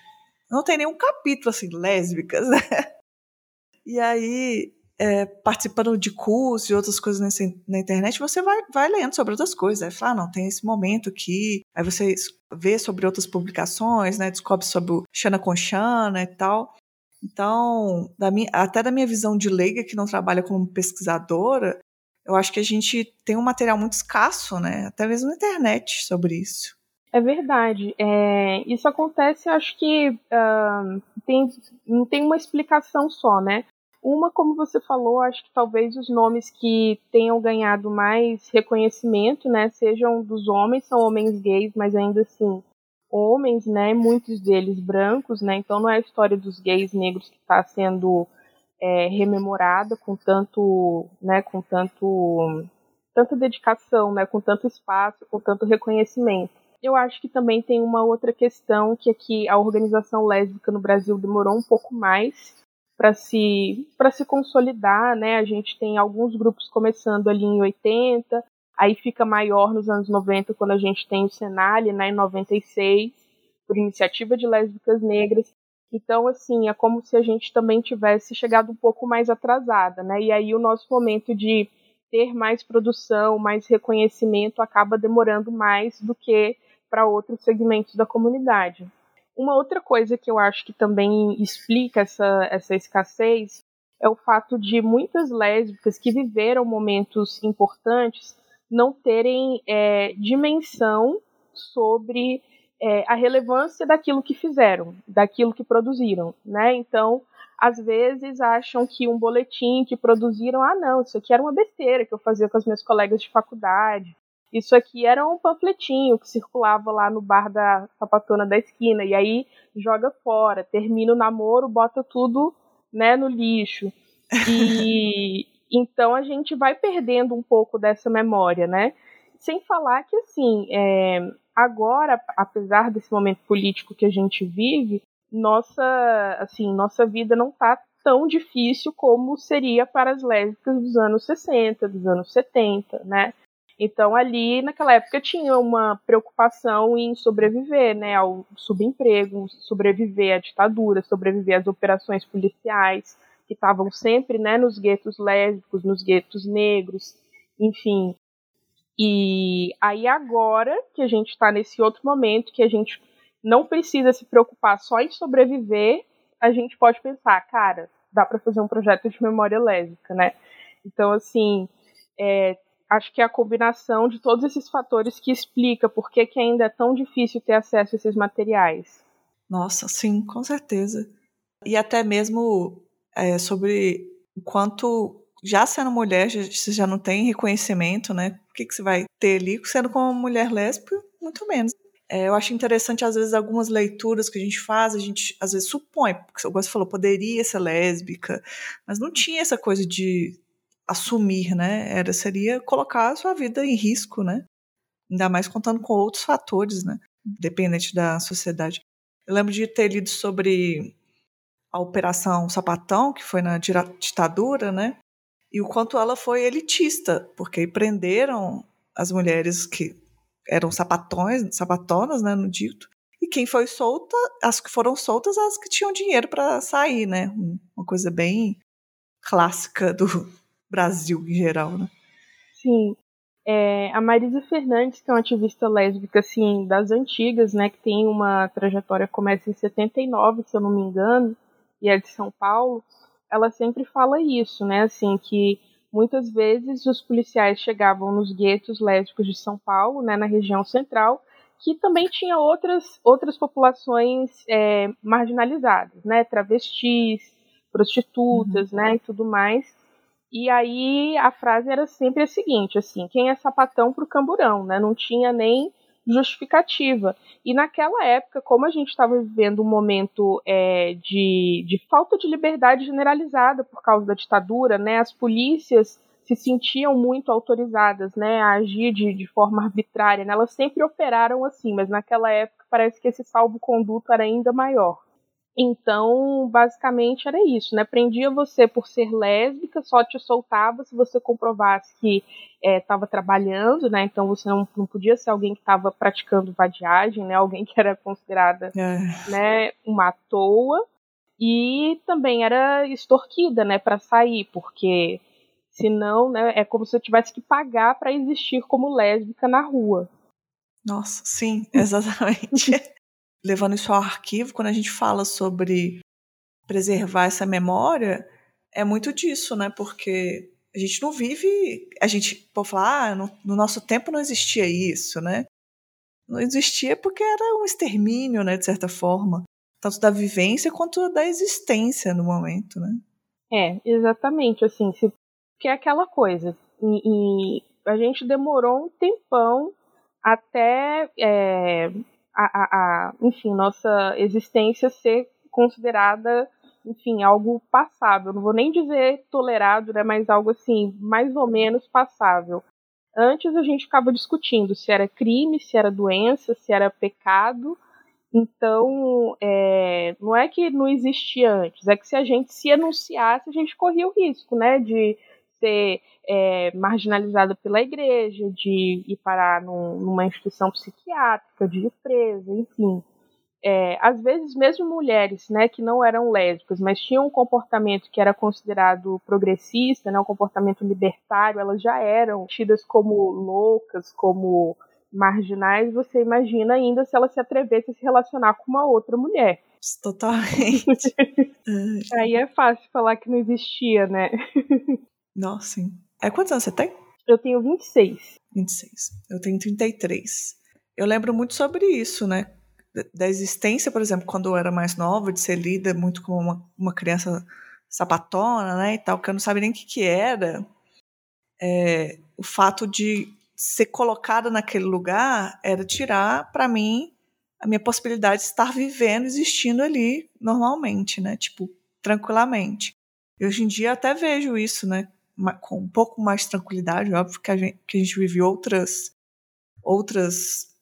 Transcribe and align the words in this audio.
não 0.51 0.65
tem 0.65 0.79
nenhum 0.79 0.97
capítulo 0.97 1.51
assim, 1.51 1.69
lésbicas, 1.73 2.49
né? 2.49 2.59
E 3.85 4.01
aí 4.01 4.73
é, 4.99 5.27
participando 5.27 5.97
de 5.97 6.11
cursos 6.11 6.71
e 6.71 6.75
outras 6.75 6.99
coisas 6.99 7.21
nesse, 7.21 7.63
na 7.69 7.79
internet, 7.79 8.19
você 8.19 8.41
vai, 8.41 8.63
vai 8.73 8.89
lendo 8.89 9.15
sobre 9.15 9.33
outras 9.33 9.55
coisas. 9.55 9.83
Aí 9.83 9.91
fala, 9.91 10.13
ah, 10.13 10.15
não, 10.15 10.31
tem 10.31 10.47
esse 10.49 10.65
momento 10.65 11.11
aqui. 11.11 11.63
Aí 11.75 11.85
você 11.85 12.15
vê 12.53 12.79
sobre 12.79 13.05
outras 13.07 13.27
publicações, 13.27 14.19
né? 14.19 14.31
Descobre 14.31 14.65
sobre 14.65 14.93
o 14.93 15.05
Xana 15.15 15.39
com 15.39 15.55
Xana 15.55 16.23
e 16.23 16.27
tal. 16.27 16.75
Então, 17.23 18.11
da 18.19 18.31
minha, 18.31 18.49
até 18.53 18.83
da 18.83 18.91
minha 18.91 19.07
visão 19.07 19.37
de 19.37 19.49
leiga, 19.49 19.85
que 19.85 19.97
não 19.97 20.05
trabalha 20.07 20.43
como 20.43 20.67
pesquisadora, 20.67 21.79
eu 22.25 22.35
acho 22.35 22.53
que 22.53 22.61
a 22.61 22.65
gente 22.65 23.13
tem 23.25 23.37
um 23.37 23.43
material 23.43 23.79
muito 23.79 23.93
escasso, 23.93 24.59
né? 24.59 24.87
Até 24.87 25.07
mesmo 25.07 25.29
na 25.29 25.37
internet 25.37 26.05
sobre 26.05 26.35
isso. 26.37 26.77
É 27.13 27.21
verdade. 27.21 27.95
É, 27.99 28.63
isso 28.67 28.87
acontece, 28.87 29.49
acho 29.49 29.79
que 29.79 30.11
uh, 30.11 31.03
tem, 31.25 31.49
não 31.87 32.05
tem 32.05 32.23
uma 32.25 32.37
explicação 32.37 33.09
só, 33.09 33.41
né? 33.41 33.65
Uma, 34.03 34.31
como 34.31 34.55
você 34.55 34.81
falou, 34.81 35.21
acho 35.21 35.43
que 35.43 35.51
talvez 35.53 35.97
os 35.97 36.09
nomes 36.09 36.51
que 36.51 37.01
tenham 37.11 37.41
ganhado 37.41 37.91
mais 37.91 38.49
reconhecimento, 38.51 39.49
né, 39.49 39.69
sejam 39.71 40.23
dos 40.23 40.47
homens, 40.47 40.85
são 40.85 41.01
homens 41.01 41.41
gays, 41.41 41.73
mas 41.75 41.93
ainda 41.97 42.21
assim 42.21 42.63
homens, 43.17 43.67
né, 43.67 43.95
muitos 43.95 44.41
deles 44.41 44.79
brancos, 44.79 45.41
né, 45.41 45.57
então 45.57 45.81
não 45.81 45.89
é 45.89 45.97
a 45.97 46.01
história 46.01 46.37
dos 46.37 46.61
gays 46.61 46.93
negros 46.93 47.29
que 47.29 47.37
está 47.37 47.63
sendo 47.65 48.27
é, 48.81 49.09
rememorada 49.09 49.97
com 49.97 50.17
tanto, 50.17 51.07
né, 51.21 51.43
com 51.43 51.63
tanto, 51.63 52.65
tanta 53.15 53.37
dedicação, 53.37 54.13
né, 54.13 54.27
com 54.27 54.41
tanto 54.41 54.67
espaço, 54.67 55.25
com 55.31 55.41
tanto 55.41 55.65
reconhecimento. 55.65 56.53
Eu 56.83 56.95
acho 56.95 57.21
que 57.21 57.29
também 57.29 57.63
tem 57.63 57.81
uma 57.81 58.05
outra 58.05 58.33
questão 58.33 58.95
que 58.95 59.11
aqui 59.11 59.49
a 59.49 59.59
organização 59.59 60.27
lésbica 60.27 60.71
no 60.71 60.79
Brasil 60.79 61.17
demorou 61.19 61.57
um 61.57 61.63
pouco 61.63 61.95
mais 61.95 62.55
para 62.97 63.13
se 63.13 63.89
para 63.97 64.11
se 64.11 64.25
consolidar, 64.25 65.17
né? 65.17 65.37
A 65.37 65.45
gente 65.45 65.79
tem 65.79 65.99
alguns 65.99 66.37
grupos 66.37 66.69
começando 66.69 67.29
ali 67.29 67.45
em 67.45 67.61
80, 67.61 68.45
aí 68.77 68.95
fica 68.95 69.25
maior 69.25 69.73
nos 69.73 69.89
anos 69.89 70.09
90 70.09 70.55
quando 70.55 70.73
a 70.73 70.79
gente 70.79 71.09
tem 71.09 71.25
o 71.25 71.31
Senale, 71.31 71.93
né, 71.93 72.11
em 72.11 72.15
96, 72.15 73.13
por 73.67 73.77
iniciativa 73.77 74.37
de 74.37 74.47
lésbicas 74.47 75.01
negras. 75.03 75.53
Então, 75.93 76.27
assim, 76.27 76.69
é 76.69 76.75
como 76.75 77.05
se 77.05 77.17
a 77.17 77.23
gente 77.23 77.53
também 77.53 77.81
tivesse 77.81 78.35
chegado 78.35 78.71
um 78.71 78.77
pouco 78.77 79.07
mais 79.07 79.31
atrasada, 79.31 80.03
né? 80.03 80.21
E 80.21 80.33
aí 80.33 80.55
o 80.55 80.59
nosso 80.59 80.87
momento 80.91 81.35
de 81.35 81.69
ter 82.11 82.35
mais 82.35 82.63
produção, 82.63 83.39
mais 83.39 83.67
reconhecimento 83.67 84.61
acaba 84.61 84.99
demorando 84.99 85.51
mais 85.51 86.01
do 86.01 86.15
que 86.15 86.57
para 86.91 87.07
outros 87.07 87.41
segmentos 87.41 87.95
da 87.95 88.07
comunidade. 88.07 88.87
Uma 89.37 89.55
outra 89.55 89.81
coisa 89.81 90.17
que 90.17 90.31
eu 90.31 90.39
acho 90.39 90.65
que 90.65 90.73
também 90.73 91.41
explica 91.43 92.01
essa, 92.01 92.49
essa 92.51 92.75
escassez 92.75 93.65
é 94.01 94.09
o 94.09 94.15
fato 94.15 94.59
de 94.59 94.81
muitas 94.81 95.31
lésbicas 95.31 95.99
que 95.99 96.13
viveram 96.13 96.65
momentos 96.65 97.43
importantes 97.43 98.37
não 98.71 98.93
terem 98.93 99.63
é, 99.67 100.13
dimensão 100.15 101.21
sobre 101.53 102.43
é, 102.81 103.05
a 103.07 103.15
relevância 103.15 103.87
daquilo 103.87 104.23
que 104.23 104.35
fizeram, 104.35 104.95
daquilo 105.07 105.55
que 105.55 105.65
produziram, 105.65 106.35
né? 106.45 106.75
Então, 106.75 107.23
às 107.59 107.79
vezes 107.79 108.41
acham 108.41 108.87
que 108.87 109.09
um 109.09 109.19
boletim 109.19 109.85
que 109.85 109.97
produziram, 109.97 110.63
ah, 110.63 110.75
não, 110.75 111.03
isso 111.03 111.17
aqui 111.17 111.33
era 111.33 111.43
uma 111.43 111.55
besteira 111.55 112.05
que 112.05 112.13
eu 112.13 112.19
fazia 112.19 112.49
com 112.49 112.59
as 112.59 112.65
minhas 112.65 112.83
colegas 112.83 113.23
de 113.23 113.31
faculdade, 113.31 114.15
isso 114.53 114.75
aqui 114.75 115.05
era 115.05 115.27
um 115.27 115.39
panfletinho 115.39 116.19
que 116.19 116.29
circulava 116.29 116.91
lá 116.91 117.11
no 117.11 117.21
bar 117.21 117.51
da 117.51 117.89
sapatona 117.99 118.47
da 118.47 118.57
esquina. 118.57 119.05
E 119.05 119.15
aí 119.15 119.47
joga 119.77 120.11
fora, 120.23 120.65
termina 120.65 121.13
o 121.13 121.17
namoro, 121.17 121.69
bota 121.69 122.03
tudo 122.03 122.55
né, 122.93 123.17
no 123.17 123.29
lixo. 123.29 123.93
E 124.51 125.47
então 125.71 126.15
a 126.15 126.23
gente 126.23 126.55
vai 126.55 126.75
perdendo 126.75 127.35
um 127.35 127.43
pouco 127.43 127.79
dessa 127.79 128.09
memória, 128.11 128.67
né? 128.67 128.93
Sem 129.39 129.61
falar 129.61 130.03
que 130.05 130.17
assim, 130.17 130.67
é, 130.71 131.21
agora, 131.55 132.21
apesar 132.37 132.91
desse 132.91 133.13
momento 133.13 133.41
político 133.47 133.95
que 133.95 134.07
a 134.07 134.11
gente 134.11 134.45
vive, 134.45 135.03
nossa, 135.31 136.37
assim, 136.41 136.73
nossa 136.75 137.05
vida 137.05 137.35
não 137.37 137.49
está 137.49 137.79
tão 138.05 138.27
difícil 138.27 138.93
como 138.93 139.37
seria 139.37 139.85
para 139.85 140.13
as 140.13 140.23
lésbicas 140.23 140.81
dos 140.81 140.97
anos 140.97 141.27
60, 141.27 141.89
dos 141.89 142.07
anos 142.07 142.33
70, 142.33 143.03
né? 143.05 143.35
Então, 143.79 144.15
ali, 144.17 144.63
naquela 144.63 144.95
época, 144.95 145.21
tinha 145.21 145.59
uma 145.59 146.01
preocupação 146.07 146.97
em 146.97 147.15
sobreviver 147.15 147.95
né, 147.95 148.15
ao 148.15 148.47
subemprego, 148.57 149.49
sobreviver 149.49 150.37
à 150.37 150.39
ditadura, 150.39 151.03
sobreviver 151.03 151.59
às 151.59 151.67
operações 151.67 152.25
policiais, 152.25 153.19
que 153.47 153.55
estavam 153.55 153.91
sempre 153.91 154.39
né, 154.39 154.59
nos 154.59 154.79
guetos 154.79 155.19
lésbicos, 155.19 155.85
nos 155.85 156.03
guetos 156.03 156.47
negros, 156.47 157.17
enfim. 157.59 158.15
E 158.99 159.75
aí, 159.81 160.07
agora 160.07 160.75
que 160.95 161.03
a 161.03 161.07
gente 161.07 161.31
está 161.31 161.53
nesse 161.53 161.81
outro 161.83 162.01
momento, 162.05 162.53
que 162.53 162.63
a 162.63 162.69
gente 162.69 163.01
não 163.43 163.67
precisa 163.67 164.13
se 164.13 164.25
preocupar 164.25 164.79
só 164.79 164.99
em 165.01 165.11
sobreviver, 165.11 166.05
a 166.41 166.51
gente 166.51 166.77
pode 166.77 167.01
pensar, 167.01 167.41
cara, 167.43 167.89
dá 168.13 168.25
para 168.25 168.39
fazer 168.39 168.61
um 168.61 168.69
projeto 168.69 169.09
de 169.09 169.23
memória 169.23 169.59
lésbica, 169.59 170.15
né? 170.15 170.33
Então, 170.85 171.13
assim, 171.13 171.69
é, 172.19 172.59
acho 172.89 173.13
que 173.13 173.21
é 173.21 173.25
a 173.25 173.29
combinação 173.29 174.09
de 174.09 174.19
todos 174.19 174.45
esses 174.45 174.69
fatores 174.69 175.21
que 175.21 175.31
explica 175.31 175.89
por 175.89 176.11
que, 176.11 176.27
que 176.27 176.41
ainda 176.41 176.65
é 176.65 176.69
tão 176.69 176.95
difícil 176.95 177.41
ter 177.41 177.55
acesso 177.55 177.95
a 177.95 177.97
esses 177.97 178.15
materiais. 178.15 179.05
Nossa, 179.49 179.87
sim, 179.89 180.25
com 180.25 180.43
certeza. 180.43 181.09
E 181.65 181.77
até 181.77 182.03
mesmo 182.03 182.83
é, 183.17 183.39
sobre 183.39 184.07
o 184.37 184.43
quanto, 184.43 185.25
já 185.43 185.65
sendo 185.67 185.91
mulher, 185.91 186.31
você 186.31 186.71
já 186.71 186.87
não 186.87 186.99
tem 186.99 187.25
reconhecimento, 187.25 188.13
né? 188.13 188.39
O 188.51 188.53
que, 188.53 188.67
que 188.67 188.75
você 188.75 188.83
vai 188.83 189.07
ter 189.19 189.41
ali 189.41 189.61
sendo 189.65 189.89
como 189.89 190.13
mulher 190.13 190.53
lésbica? 190.53 191.03
Muito 191.21 191.47
menos. 191.49 191.73
É, 192.09 192.29
eu 192.29 192.35
acho 192.35 192.55
interessante, 192.55 193.05
às 193.05 193.17
vezes, 193.17 193.35
algumas 193.35 193.69
leituras 193.69 194.29
que 194.29 194.39
a 194.39 194.43
gente 194.43 194.61
faz, 194.61 194.95
a 194.95 194.99
gente 194.99 195.37
às 195.41 195.53
vezes 195.53 195.69
supõe, 195.69 196.15
porque 196.15 196.49
você 196.49 196.69
falou, 196.69 196.87
poderia 196.87 197.43
ser 197.43 197.59
lésbica, 197.59 198.41
mas 198.87 199.01
não 199.01 199.11
tinha 199.11 199.41
essa 199.41 199.59
coisa 199.59 199.85
de 199.85 200.39
assumir, 200.87 201.55
né? 201.57 201.91
Era 201.91 202.13
seria 202.13 202.61
colocar 202.61 203.11
a 203.11 203.17
sua 203.17 203.35
vida 203.35 203.65
em 203.65 203.75
risco, 203.75 204.23
né? 204.23 204.45
Ainda 205.11 205.29
mais 205.29 205.49
contando 205.49 205.81
com 205.81 205.95
outros 205.95 206.23
fatores, 206.23 206.85
né? 206.85 206.99
Dependente 207.25 207.95
da 207.95 208.21
sociedade. 208.21 208.81
Eu 209.27 209.35
lembro 209.35 209.53
de 209.53 209.67
ter 209.67 209.89
lido 209.89 210.09
sobre 210.09 210.95
a 211.77 211.81
Operação 211.81 212.49
Sapatão, 212.49 213.13
que 213.13 213.23
foi 213.23 213.43
na 213.43 213.59
ditadura, 213.59 214.73
né? 214.73 214.97
E 215.53 215.61
o 215.61 215.69
quanto 215.69 215.99
ela 215.99 216.17
foi 216.17 216.43
elitista, 216.43 217.31
porque 217.37 217.67
prenderam 217.67 218.65
as 218.97 219.13
mulheres 219.13 219.67
que 219.67 219.95
eram 220.49 220.71
sapatões, 220.71 221.55
sapatonas, 221.55 222.23
né, 222.23 222.35
no 222.35 222.51
dito. 222.51 222.89
E 223.21 223.27
quem 223.27 223.47
foi 223.47 223.67
solta, 223.67 224.17
as 224.43 224.61
que 224.61 224.71
foram 224.71 224.97
soltas, 224.97 225.37
as 225.37 225.59
que 225.59 225.69
tinham 225.69 225.93
dinheiro 225.93 226.29
para 226.29 226.61
sair, 226.61 227.07
né? 227.07 227.33
Uma 227.77 227.85
coisa 227.87 228.11
bem 228.11 228.59
clássica 229.21 229.93
do, 229.93 230.07
Brasil 230.71 231.25
em 231.29 231.35
geral, 231.35 231.77
né? 231.77 231.89
Sim. 232.55 232.97
É, 233.47 233.93
a 233.93 234.01
Marisa 234.01 234.43
Fernandes, 234.43 235.01
que 235.01 235.11
é 235.11 235.15
uma 235.15 235.21
ativista 235.21 235.69
lésbica, 235.69 236.19
assim, 236.19 236.67
das 236.67 236.91
antigas, 236.91 237.55
né, 237.55 237.71
que 237.71 237.79
tem 237.79 238.07
uma 238.07 238.49
trajetória 238.49 239.07
começa 239.07 239.49
em 239.49 239.53
79, 239.53 240.43
se 240.43 240.57
eu 240.57 240.61
não 240.61 240.71
me 240.71 240.81
engano, 240.81 241.37
e 241.81 241.89
é 241.89 241.99
de 241.99 242.09
São 242.09 242.31
Paulo, 242.31 242.83
ela 243.31 243.51
sempre 243.51 243.85
fala 243.85 244.21
isso, 244.21 244.65
né, 244.65 244.83
assim, 244.83 245.19
que 245.19 245.61
muitas 245.93 246.31
vezes 246.33 246.87
os 246.87 247.01
policiais 247.01 247.59
chegavam 247.59 248.13
nos 248.13 248.33
guetos 248.33 248.81
lésbicos 248.81 249.27
de 249.27 249.35
São 249.35 249.59
Paulo, 249.59 250.03
né, 250.03 250.17
na 250.17 250.27
região 250.27 250.65
central, 250.65 251.23
que 251.59 251.75
também 251.75 252.07
tinha 252.07 252.39
outras, 252.39 253.01
outras 253.03 253.37
populações 253.39 254.45
é, 254.49 254.89
marginalizadas, 255.03 256.05
né, 256.05 256.25
travestis, 256.25 257.35
prostitutas, 257.73 258.73
uhum. 258.73 258.79
né, 258.79 258.95
e 258.97 258.99
tudo 258.99 259.25
mais, 259.25 259.65
e 260.33 260.51
aí 260.51 261.17
a 261.19 261.31
frase 261.31 261.71
era 261.71 261.87
sempre 261.87 262.25
a 262.25 262.27
seguinte, 262.27 262.79
assim, 262.79 263.09
quem 263.09 263.31
é 263.31 263.37
sapatão 263.37 263.93
pro 263.93 264.07
camburão, 264.07 264.65
né? 264.65 264.79
Não 264.79 264.95
tinha 264.95 265.33
nem 265.33 265.73
justificativa. 266.07 267.17
E 267.45 267.53
naquela 267.53 268.05
época, 268.05 268.41
como 268.41 268.67
a 268.67 268.71
gente 268.71 268.89
estava 268.89 269.21
vivendo 269.21 269.63
um 269.63 269.69
momento 269.69 270.41
é, 270.47 270.95
de, 270.95 271.65
de 271.67 271.83
falta 271.89 272.17
de 272.17 272.29
liberdade 272.29 272.85
generalizada 272.85 273.65
por 273.65 273.83
causa 273.83 274.07
da 274.07 274.15
ditadura, 274.15 274.79
né? 274.79 274.99
As 274.99 275.13
polícias 275.13 276.01
se 276.27 276.35
sentiam 276.35 276.97
muito 276.97 277.31
autorizadas, 277.31 278.17
né, 278.17 278.43
a 278.43 278.55
agir 278.55 278.93
de, 278.93 279.15
de 279.15 279.27
forma 279.29 279.65
arbitrária. 279.65 280.25
Né? 280.25 280.33
Elas 280.33 280.51
sempre 280.51 280.83
operaram 280.83 281.45
assim, 281.45 281.73
mas 281.73 281.89
naquela 281.89 282.31
época 282.31 282.65
parece 282.69 283.01
que 283.01 283.07
esse 283.07 283.23
salvo-conduto 283.23 284.13
era 284.13 284.25
ainda 284.25 284.53
maior. 284.53 285.06
Então, 285.59 286.47
basicamente 286.51 287.27
era 287.27 287.43
isso, 287.43 287.75
né? 287.75 287.83
Prendia 287.83 288.31
você 288.31 288.69
por 288.69 288.87
ser 288.87 289.11
lésbica, 289.11 289.81
só 289.81 290.05
te 290.05 290.19
soltava 290.19 290.85
se 290.85 290.95
você 290.95 291.19
comprovasse 291.19 291.95
que 291.99 292.23
estava 292.63 293.07
é, 293.07 293.09
trabalhando, 293.09 293.89
né? 293.89 294.03
Então 294.03 294.27
você 294.27 294.49
não, 294.51 294.69
não 294.77 294.85
podia 294.85 295.17
ser 295.17 295.31
alguém 295.31 295.55
que 295.55 295.61
estava 295.61 295.91
praticando 295.91 296.53
vadiagem, 296.53 297.25
né? 297.25 297.35
Alguém 297.35 297.65
que 297.65 297.73
era 297.81 297.97
considerada, 297.97 298.71
é. 298.77 299.31
né, 299.31 299.73
uma 299.87 300.13
toa. 300.29 300.85
e 301.41 302.01
também 302.07 302.45
era 302.45 302.87
extorquida, 302.87 303.65
né, 303.65 303.79
para 303.79 303.99
sair, 303.99 304.45
porque 304.53 305.21
senão, 305.71 306.31
né, 306.31 306.53
é 306.57 306.65
como 306.65 306.87
se 306.87 306.97
eu 306.97 307.01
tivesse 307.01 307.33
que 307.33 307.41
pagar 307.41 307.99
para 307.99 308.13
existir 308.13 308.63
como 308.63 308.95
lésbica 308.95 309.47
na 309.47 309.61
rua. 309.61 310.09
Nossa, 310.85 311.23
sim, 311.25 311.67
exatamente. 311.73 312.73
Levando 313.47 313.75
isso 313.75 313.93
ao 313.93 314.03
arquivo, 314.03 314.53
quando 314.53 314.69
a 314.69 314.73
gente 314.73 314.91
fala 314.91 315.25
sobre 315.25 316.01
preservar 316.67 317.27
essa 317.27 317.47
memória, 317.47 318.29
é 318.75 318.85
muito 318.85 319.13
disso, 319.13 319.55
né? 319.55 319.71
Porque 319.71 320.53
a 320.75 320.79
gente 320.79 321.01
não 321.01 321.13
vive. 321.13 321.89
A 322.03 322.07
gente 322.07 322.35
pode 322.53 322.69
falar, 322.69 323.13
ah, 323.13 323.15
no, 323.15 323.31
no 323.45 323.55
nosso 323.55 323.81
tempo 323.81 324.11
não 324.11 324.19
existia 324.19 324.67
isso, 324.67 325.21
né? 325.21 325.45
Não 326.29 326.41
existia 326.41 326.97
porque 326.97 327.23
era 327.23 327.61
um 327.61 327.65
extermínio, 327.65 328.43
né, 328.43 328.57
de 328.57 328.65
certa 328.65 328.89
forma 328.89 329.45
tanto 329.81 330.01
da 330.01 330.11
vivência 330.11 330.73
quanto 330.73 331.09
da 331.13 331.27
existência 331.27 332.15
no 332.15 332.25
momento, 332.25 332.81
né? 332.81 332.99
É, 333.53 333.81
exatamente, 333.85 334.65
assim, 334.65 334.93
se, 334.93 335.13
que 335.61 335.69
é 335.69 335.73
aquela 335.73 336.07
coisa. 336.07 336.57
E, 336.83 337.59
e, 337.59 337.63
a 337.87 337.97
gente 337.97 338.27
demorou 338.27 338.87
um 338.87 338.89
tempão 338.89 339.73
até, 340.23 341.09
é, 341.19 341.91
a, 342.37 342.45
a, 342.45 342.65
a, 342.65 343.15
enfim, 343.23 343.55
nossa 343.55 344.15
existência 344.19 344.91
ser 344.91 345.29
considerada, 345.51 346.49
enfim, 346.85 347.23
algo 347.23 347.63
passável. 347.71 348.33
Não 348.33 348.43
vou 348.43 348.53
nem 348.53 348.71
dizer 348.71 349.25
tolerado, 349.31 349.93
né, 349.93 350.03
mas 350.03 350.29
algo 350.29 350.51
assim, 350.51 350.95
mais 351.01 351.35
ou 351.35 351.47
menos 351.47 351.87
passável. 351.89 352.63
Antes 353.17 353.57
a 353.57 353.63
gente 353.63 353.85
ficava 353.85 354.13
discutindo 354.13 354.75
se 354.75 354.93
era 354.93 355.09
crime, 355.09 355.59
se 355.59 355.77
era 355.77 355.91
doença, 355.91 356.55
se 356.55 356.73
era 356.73 356.91
pecado, 356.91 357.79
então, 358.37 359.35
é, 359.41 360.15
não 360.21 360.37
é 360.37 360.47
que 360.47 360.69
não 360.69 360.87
existia 360.87 361.55
antes, 361.55 361.89
é 361.89 361.97
que 361.97 362.07
se 362.07 362.15
a 362.15 362.23
gente 362.23 362.53
se 362.53 362.71
anunciasse, 362.71 363.49
a 363.49 363.53
gente 363.53 363.75
corria 363.75 364.07
o 364.07 364.13
risco, 364.13 364.55
né, 364.55 364.79
de 364.79 365.17
ser 365.59 366.01
é, 366.29 366.77
marginalizada 366.77 367.55
pela 367.55 367.81
igreja, 367.81 368.51
de 368.51 369.05
ir 369.07 369.17
parar 369.23 369.63
num, 369.63 369.99
numa 369.99 370.27
instituição 370.27 370.71
psiquiátrica, 370.71 371.69
de 371.69 371.87
ir 371.87 371.93
presa, 372.03 372.53
enfim. 372.53 373.03
É, 373.65 373.99
às 374.01 374.23
vezes 374.23 374.55
mesmo 374.55 374.89
mulheres, 374.89 375.49
né, 375.49 375.69
que 375.69 375.83
não 375.83 376.05
eram 376.05 376.31
lésbicas, 376.31 376.79
mas 376.79 377.01
tinham 377.01 377.27
um 377.27 377.31
comportamento 377.31 378.09
que 378.13 378.21
era 378.21 378.33
considerado 378.33 379.21
progressista, 379.27 380.11
né, 380.11 380.21
um 380.21 380.25
comportamento 380.25 380.85
libertário, 380.87 381.59
elas 381.59 381.83
já 381.83 381.99
eram 381.99 382.47
tidas 382.47 382.85
como 382.85 383.31
loucas, 383.31 384.13
como 384.13 384.77
marginais, 385.13 385.93
você 385.93 386.21
imagina 386.21 386.75
ainda 386.75 387.05
se 387.05 387.17
ela 387.17 387.29
se 387.29 387.41
atrevesse 387.41 387.91
a 387.91 387.95
se 387.95 388.03
relacionar 388.03 388.55
com 388.55 388.71
uma 388.71 388.87
outra 388.87 389.17
mulher. 389.17 389.63
Totalmente. 390.03 391.15
Aí 392.15 392.35
é 392.35 392.47
fácil 392.49 392.89
falar 392.93 393.17
que 393.17 393.31
não 393.31 393.39
existia, 393.39 394.07
né? 394.07 394.31
Nossa, 395.37 395.75
sim. 395.75 395.93
É 396.23 396.31
quantos 396.31 396.51
anos 396.51 396.65
você 396.65 396.73
tem? 396.73 396.97
Eu 397.29 397.37
tenho 397.37 397.61
26. 397.61 398.19
26. 398.55 398.93
Eu 399.29 399.41
tenho 399.41 399.59
33. 399.59 400.57
Eu 400.97 401.07
lembro 401.07 401.35
muito 401.35 401.55
sobre 401.55 401.85
isso, 401.85 402.27
né? 402.27 402.53
Da 403.13 403.29
existência, 403.29 403.93
por 403.93 404.01
exemplo, 404.01 404.25
quando 404.25 404.49
eu 404.49 404.57
era 404.57 404.73
mais 404.73 404.97
nova, 404.97 405.31
de 405.31 405.41
ser 405.41 405.57
lida 405.57 405.93
muito 405.93 406.23
como 406.23 406.41
uma, 406.41 406.71
uma 406.79 406.95
criança 406.95 407.47
sapatona, 407.89 408.75
né, 408.77 408.95
e 408.95 408.99
tal, 408.99 409.21
que 409.21 409.29
eu 409.29 409.35
não 409.35 409.39
sabia 409.39 409.61
nem 409.61 409.71
o 409.71 409.75
que, 409.75 409.85
que 409.85 410.03
era. 410.03 410.67
É, 411.61 412.19
o 412.37 412.43
fato 412.43 412.87
de 412.87 413.29
ser 413.55 413.87
colocada 413.87 414.51
naquele 414.51 414.85
lugar 414.85 415.61
era 415.63 415.85
tirar 415.85 416.51
para 416.53 416.67
mim 416.69 417.13
a 417.61 417.67
minha 417.67 417.81
possibilidade 417.81 418.43
de 418.43 418.49
estar 418.49 418.73
vivendo, 418.73 419.25
existindo 419.25 419.83
ali 419.83 420.31
normalmente, 420.41 421.21
né? 421.21 421.37
Tipo, 421.37 421.71
tranquilamente. 422.03 422.95
E 423.39 423.45
hoje 423.45 423.63
em 423.63 423.67
dia 423.67 423.93
até 423.93 424.15
vejo 424.15 424.57
isso, 424.57 424.87
né? 424.87 425.09
Com 425.61 425.81
um 425.81 425.89
pouco 425.89 426.21
mais 426.23 426.43
de 426.43 426.51
tranquilidade, 426.51 427.13
óbvio 427.13 427.41
que 427.41 427.51
a 427.51 427.57
gente, 427.57 427.79
que 427.87 427.99
a 427.99 428.01
gente 428.01 428.19
vive 428.19 428.41
outras 428.41 429.15
outras 429.83 430.75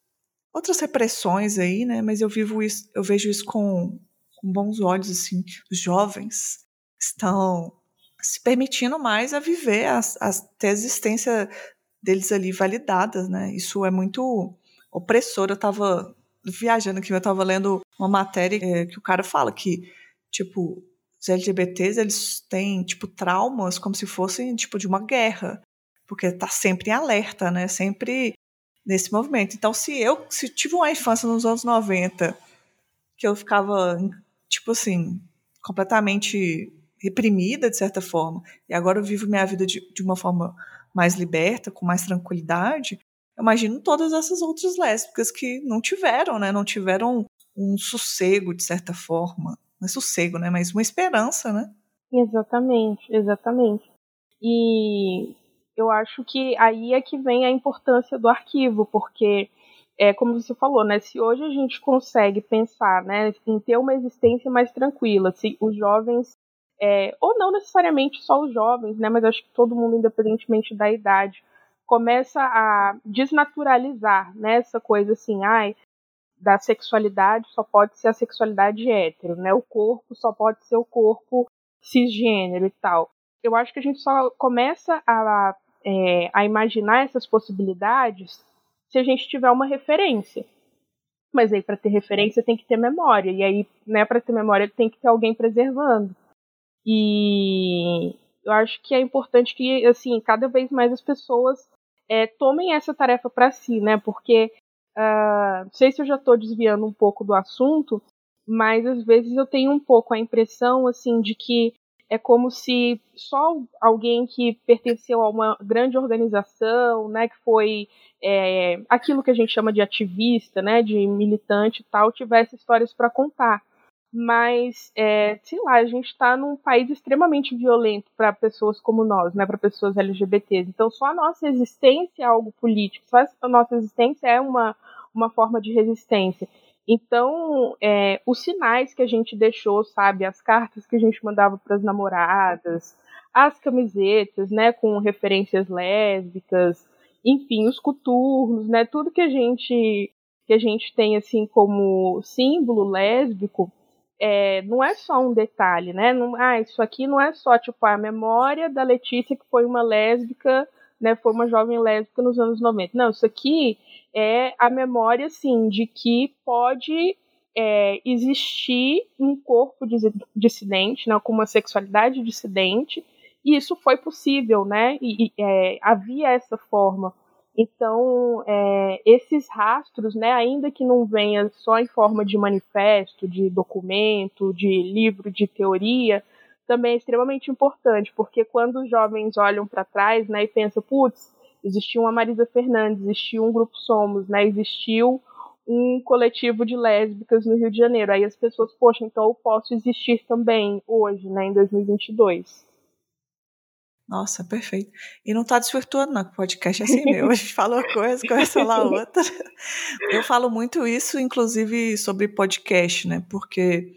outras 0.53 0.79
repressões 0.79 1.59
aí, 1.59 1.83
né? 1.83 2.01
Mas 2.01 2.21
eu 2.21 2.29
vivo 2.29 2.63
isso, 2.63 2.89
eu 2.95 3.03
vejo 3.03 3.29
isso 3.29 3.43
com, 3.43 3.99
com 4.37 4.51
bons 4.51 4.79
olhos, 4.79 5.11
assim. 5.11 5.43
Os 5.69 5.77
jovens 5.77 6.65
estão 6.99 7.73
se 8.21 8.41
permitindo 8.41 8.97
mais 8.97 9.33
a 9.33 9.39
viver, 9.39 9.85
a, 9.85 9.99
a 9.99 10.31
ter 10.57 10.69
existência 10.69 11.49
deles 12.01 12.31
ali 12.31 12.51
validadas, 12.51 13.27
né? 13.27 13.53
Isso 13.53 13.83
é 13.83 13.91
muito 13.91 14.55
opressor. 14.91 15.47
Eu 15.49 15.57
tava 15.57 16.15
viajando 16.43 16.99
aqui, 16.99 17.11
eu 17.11 17.19
tava 17.19 17.43
lendo 17.43 17.81
uma 17.99 18.07
matéria 18.07 18.59
é, 18.63 18.85
que 18.85 18.97
o 18.97 19.01
cara 19.01 19.23
fala 19.23 19.51
que, 19.51 19.91
tipo, 20.31 20.81
os 21.25 21.29
LGBTs, 21.29 21.99
eles 21.99 22.39
têm, 22.47 22.83
tipo, 22.83 23.07
traumas 23.07 23.79
como 23.79 23.95
se 23.95 24.05
fossem, 24.05 24.55
tipo, 24.55 24.77
de 24.77 24.87
uma 24.87 24.99
guerra. 25.03 25.61
Porque 26.07 26.31
tá 26.31 26.47
sempre 26.47 26.91
em 26.91 26.93
alerta, 26.93 27.49
né? 27.49 27.67
Sempre 27.67 28.33
nesse 28.85 29.11
movimento. 29.11 29.55
Então, 29.55 29.73
se 29.73 29.99
eu 29.99 30.25
se 30.29 30.47
tive 30.47 30.75
uma 30.75 30.91
infância 30.91 31.27
nos 31.27 31.45
anos 31.45 31.63
90 31.63 32.37
que 33.17 33.27
eu 33.27 33.35
ficava, 33.35 33.97
tipo 34.47 34.71
assim, 34.71 35.19
completamente 35.63 36.71
reprimida, 36.99 37.69
de 37.69 37.77
certa 37.77 38.01
forma, 38.01 38.43
e 38.69 38.73
agora 38.73 38.99
eu 38.99 39.03
vivo 39.03 39.27
minha 39.27 39.45
vida 39.45 39.65
de, 39.65 39.81
de 39.93 40.03
uma 40.03 40.15
forma 40.15 40.55
mais 40.93 41.15
liberta, 41.15 41.71
com 41.71 41.85
mais 41.85 42.05
tranquilidade, 42.05 42.99
eu 43.37 43.41
imagino 43.41 43.81
todas 43.81 44.13
essas 44.13 44.41
outras 44.41 44.77
lésbicas 44.77 45.31
que 45.31 45.59
não 45.61 45.81
tiveram, 45.81 46.37
né? 46.37 46.51
Não 46.51 46.63
tiveram 46.63 47.25
um 47.55 47.77
sossego, 47.77 48.53
de 48.53 48.63
certa 48.63 48.93
forma. 48.93 49.57
É 49.85 49.87
sossego, 49.87 50.37
né? 50.37 50.49
Mas 50.49 50.71
uma 50.71 50.81
esperança, 50.81 51.53
né? 51.53 51.71
Exatamente, 52.11 53.03
exatamente. 53.13 53.89
E 54.41 55.35
eu 55.75 55.91
acho 55.91 56.23
que 56.23 56.57
aí 56.57 56.93
é 56.93 57.01
que 57.01 57.17
vem 57.17 57.45
a 57.45 57.51
importância 57.51 58.17
do 58.17 58.29
arquivo, 58.29 58.85
porque 58.85 59.49
é 59.97 60.13
como 60.13 60.39
você 60.39 60.53
falou, 60.55 60.83
né? 60.83 60.99
Se 60.99 61.19
hoje 61.19 61.43
a 61.43 61.49
gente 61.49 61.79
consegue 61.79 62.41
pensar, 62.41 63.03
né, 63.03 63.33
em 63.47 63.59
ter 63.59 63.77
uma 63.77 63.93
existência 63.93 64.51
mais 64.51 64.71
tranquila, 64.71 65.31
se 65.31 65.57
os 65.59 65.75
jovens 65.75 66.37
é, 66.81 67.15
ou 67.21 67.37
não 67.37 67.51
necessariamente 67.51 68.21
só 68.21 68.41
os 68.41 68.53
jovens, 68.53 68.97
né, 68.97 69.09
mas 69.09 69.23
acho 69.23 69.41
que 69.43 69.49
todo 69.53 69.75
mundo, 69.75 69.97
independentemente 69.97 70.75
da 70.75 70.91
idade, 70.91 71.41
começa 71.85 72.41
a 72.41 72.97
desnaturalizar 73.05 74.35
né, 74.35 74.55
essa 74.55 74.79
coisa 74.79 75.13
assim, 75.13 75.43
ai, 75.45 75.75
da 76.37 76.57
sexualidade 76.59 77.47
só 77.49 77.63
pode 77.63 77.97
ser 77.97 78.09
a 78.09 78.13
sexualidade 78.13 78.89
hétero, 78.89 79.35
né? 79.35 79.53
O 79.53 79.61
corpo 79.61 80.15
só 80.15 80.31
pode 80.31 80.63
ser 80.65 80.75
o 80.75 80.85
corpo 80.85 81.47
cisgênero 81.81 82.65
e 82.65 82.71
tal. 82.81 83.09
Eu 83.43 83.55
acho 83.55 83.71
que 83.73 83.79
a 83.79 83.81
gente 83.81 83.99
só 83.99 84.29
começa 84.31 85.01
a, 85.05 85.55
é, 85.85 86.29
a 86.33 86.43
imaginar 86.43 87.05
essas 87.05 87.25
possibilidades 87.25 88.43
se 88.89 88.97
a 88.97 89.03
gente 89.03 89.27
tiver 89.27 89.51
uma 89.51 89.65
referência. 89.65 90.45
Mas 91.33 91.51
aí 91.51 91.61
para 91.61 91.77
ter 91.77 91.89
referência 91.89 92.43
tem 92.43 92.57
que 92.57 92.65
ter 92.65 92.77
memória 92.77 93.31
e 93.31 93.43
aí, 93.43 93.67
né, 93.85 94.05
para 94.05 94.21
ter 94.21 94.31
memória 94.31 94.69
tem 94.69 94.89
que 94.89 94.97
ter 94.97 95.07
alguém 95.07 95.33
preservando. 95.33 96.15
E 96.85 98.15
eu 98.43 98.53
acho 98.53 98.81
que 98.83 98.93
é 98.93 98.99
importante 98.99 99.55
que, 99.55 99.85
assim, 99.85 100.19
cada 100.21 100.47
vez 100.47 100.69
mais 100.69 100.91
as 100.93 101.01
pessoas 101.01 101.67
é, 102.07 102.27
tomem 102.27 102.73
essa 102.73 102.93
tarefa 102.93 103.29
para 103.29 103.51
si, 103.51 103.81
né? 103.81 103.97
Porque 103.97 104.51
uh, 104.97 105.65
não 105.65 105.73
sei 105.73 105.91
se 105.91 106.01
eu 106.01 106.05
já 106.05 106.15
estou 106.15 106.37
desviando 106.37 106.85
um 106.85 106.93
pouco 106.93 107.23
do 107.23 107.33
assunto, 107.33 108.01
mas 108.47 108.85
às 108.85 109.03
vezes 109.03 109.35
eu 109.35 109.45
tenho 109.45 109.71
um 109.71 109.79
pouco 109.79 110.13
a 110.13 110.19
impressão, 110.19 110.87
assim, 110.87 111.21
de 111.21 111.33
que 111.33 111.73
é 112.09 112.17
como 112.17 112.51
se 112.51 113.01
só 113.15 113.57
alguém 113.81 114.27
que 114.27 114.59
pertenceu 114.65 115.21
a 115.21 115.29
uma 115.29 115.57
grande 115.59 115.97
organização, 115.97 117.09
né, 117.09 117.27
que 117.27 117.37
foi 117.43 117.87
é, 118.23 118.79
aquilo 118.87 119.23
que 119.23 119.31
a 119.31 119.33
gente 119.33 119.51
chama 119.51 119.73
de 119.73 119.81
ativista, 119.81 120.61
né, 120.61 120.83
de 120.83 121.07
militante 121.07 121.81
e 121.81 121.85
tal, 121.85 122.11
tivesse 122.11 122.55
histórias 122.55 122.93
para 122.93 123.09
contar 123.09 123.63
mas 124.15 124.91
é, 124.95 125.37
sei 125.43 125.59
lá, 125.61 125.73
a 125.73 125.85
gente 125.85 126.05
está 126.05 126.37
num 126.37 126.55
país 126.55 126.89
extremamente 126.89 127.55
violento 127.55 128.09
para 128.15 128.31
pessoas 128.31 128.79
como 128.79 129.03
nós, 129.03 129.33
né, 129.33 129.45
para 129.45 129.57
pessoas 129.57 129.97
LGBTs. 129.97 130.69
Então, 130.69 130.89
só 130.89 131.07
a 131.07 131.13
nossa 131.13 131.47
existência 131.47 132.23
é 132.23 132.25
algo 132.25 132.53
político, 132.61 133.05
só 133.09 133.25
a 133.41 133.47
nossa 133.49 133.75
existência 133.75 134.27
é 134.27 134.39
uma, 134.39 134.75
uma 135.13 135.29
forma 135.29 135.59
de 135.59 135.73
resistência. 135.73 136.47
Então, 136.87 137.75
é, 137.81 138.21
os 138.25 138.39
sinais 138.39 138.93
que 138.93 139.01
a 139.01 139.07
gente 139.07 139.35
deixou, 139.35 139.83
sabe, 139.83 140.23
as 140.23 140.39
cartas 140.41 140.85
que 140.85 140.95
a 140.95 140.99
gente 140.99 141.23
mandava 141.25 141.57
para 141.57 141.75
as 141.75 141.83
namoradas, 141.83 142.95
as 143.33 143.59
camisetas, 143.59 144.49
né, 144.49 144.71
com 144.71 144.97
referências 144.99 145.67
lésbicas, 145.67 146.87
enfim, 147.23 147.67
os 147.67 147.79
coturnos, 147.79 148.69
né, 148.69 148.85
tudo 148.85 149.11
que 149.11 149.21
a 149.21 149.29
gente 149.29 150.11
que 150.47 150.53
a 150.53 150.59
gente 150.59 150.93
tem 150.93 151.17
assim 151.17 151.47
como 151.47 152.21
símbolo 152.21 152.87
lésbico 152.87 153.71
é, 154.19 154.61
não 154.63 154.83
é 154.83 154.95
só 154.95 155.19
um 155.19 155.33
detalhe, 155.33 155.93
né? 155.93 156.13
Não, 156.13 156.35
ah, 156.35 156.59
isso 156.59 156.81
aqui 156.81 157.07
não 157.07 157.19
é 157.19 157.33
só 157.33 157.57
tipo 157.57 157.85
a 157.85 157.97
memória 157.97 158.69
da 158.69 158.83
Letícia 158.83 159.35
que 159.35 159.45
foi 159.49 159.65
uma 159.65 159.81
lésbica, 159.81 160.67
né? 160.99 161.15
Foi 161.15 161.33
uma 161.33 161.47
jovem 161.47 161.79
lésbica 161.79 162.21
nos 162.21 162.39
anos 162.39 162.61
90. 162.61 162.97
Não, 162.97 163.09
isso 163.09 163.25
aqui 163.25 163.77
é 164.13 164.53
a 164.57 164.69
memória, 164.69 165.25
assim, 165.25 165.67
de 165.67 165.85
que 165.85 166.33
pode 166.45 167.17
é, 167.55 168.01
existir 168.05 169.07
um 169.19 169.35
corpo 169.35 169.85
dissidente, 170.35 171.09
né, 171.09 171.19
com 171.23 171.33
uma 171.33 171.45
sexualidade 171.45 172.21
dissidente, 172.21 173.03
e 173.43 173.55
isso 173.55 173.75
foi 173.75 173.97
possível, 173.97 174.65
né? 174.65 174.97
E, 175.01 175.25
e 175.25 175.33
é, 175.37 175.77
havia 175.81 176.29
essa 176.29 176.57
forma. 176.57 177.13
Então, 177.57 178.43
é, 178.45 179.01
esses 179.05 179.47
rastros, 179.49 180.13
né, 180.13 180.31
ainda 180.31 180.69
que 180.69 180.83
não 180.83 181.05
venha 181.05 181.49
só 181.55 181.79
em 181.79 181.87
forma 181.87 182.25
de 182.25 182.37
manifesto, 182.37 183.27
de 183.27 183.49
documento, 183.49 184.53
de 184.53 184.67
livro 184.67 185.31
de 185.31 185.47
teoria, 185.47 186.21
também 186.67 186.93
é 186.93 186.97
extremamente 186.97 187.49
importante, 187.49 188.11
porque 188.15 188.43
quando 188.43 188.81
os 188.81 188.89
jovens 188.89 189.37
olham 189.37 189.65
para 189.65 189.85
trás 189.85 190.27
né, 190.27 190.43
e 190.43 190.47
pensam, 190.47 190.83
putz, 190.83 191.33
existiu 191.63 192.01
uma 192.01 192.11
Marisa 192.11 192.45
Fernandes, 192.45 193.03
existiu 193.03 193.45
um 193.45 193.53
Grupo 193.53 193.77
Somos, 193.77 194.27
né, 194.27 194.45
existiu 194.45 195.21
um 195.67 196.01
coletivo 196.01 196.65
de 196.65 196.75
lésbicas 196.75 197.45
no 197.45 197.55
Rio 197.55 197.71
de 197.71 197.77
Janeiro. 197.77 198.11
Aí 198.11 198.23
as 198.23 198.35
pessoas, 198.35 198.71
poxa, 198.73 199.05
então 199.05 199.25
eu 199.25 199.33
posso 199.33 199.73
existir 199.73 200.23
também 200.27 200.81
hoje, 200.87 201.27
né, 201.29 201.45
em 201.45 201.53
2022. 201.53 202.65
Nossa, 204.07 204.43
perfeito. 204.43 204.91
E 205.25 205.33
não 205.33 205.41
está 205.41 205.57
desvirtuando, 205.57 206.13
não. 206.13 206.21
O 206.21 206.31
podcast 206.31 206.83
é 206.83 206.85
assim 206.85 207.03
mesmo. 207.03 207.31
A 207.31 207.33
gente 207.33 207.53
fala 207.53 207.77
uma 207.77 207.93
coisa, 207.93 208.21
começa 208.27 208.59
a 208.59 208.63
falar 208.63 208.83
outra. 208.85 209.23
Eu 210.11 210.23
falo 210.23 210.49
muito 210.49 210.87
isso, 210.87 211.19
inclusive, 211.19 211.97
sobre 211.97 212.27
podcast, 212.27 213.07
né? 213.07 213.25
Porque 213.29 213.93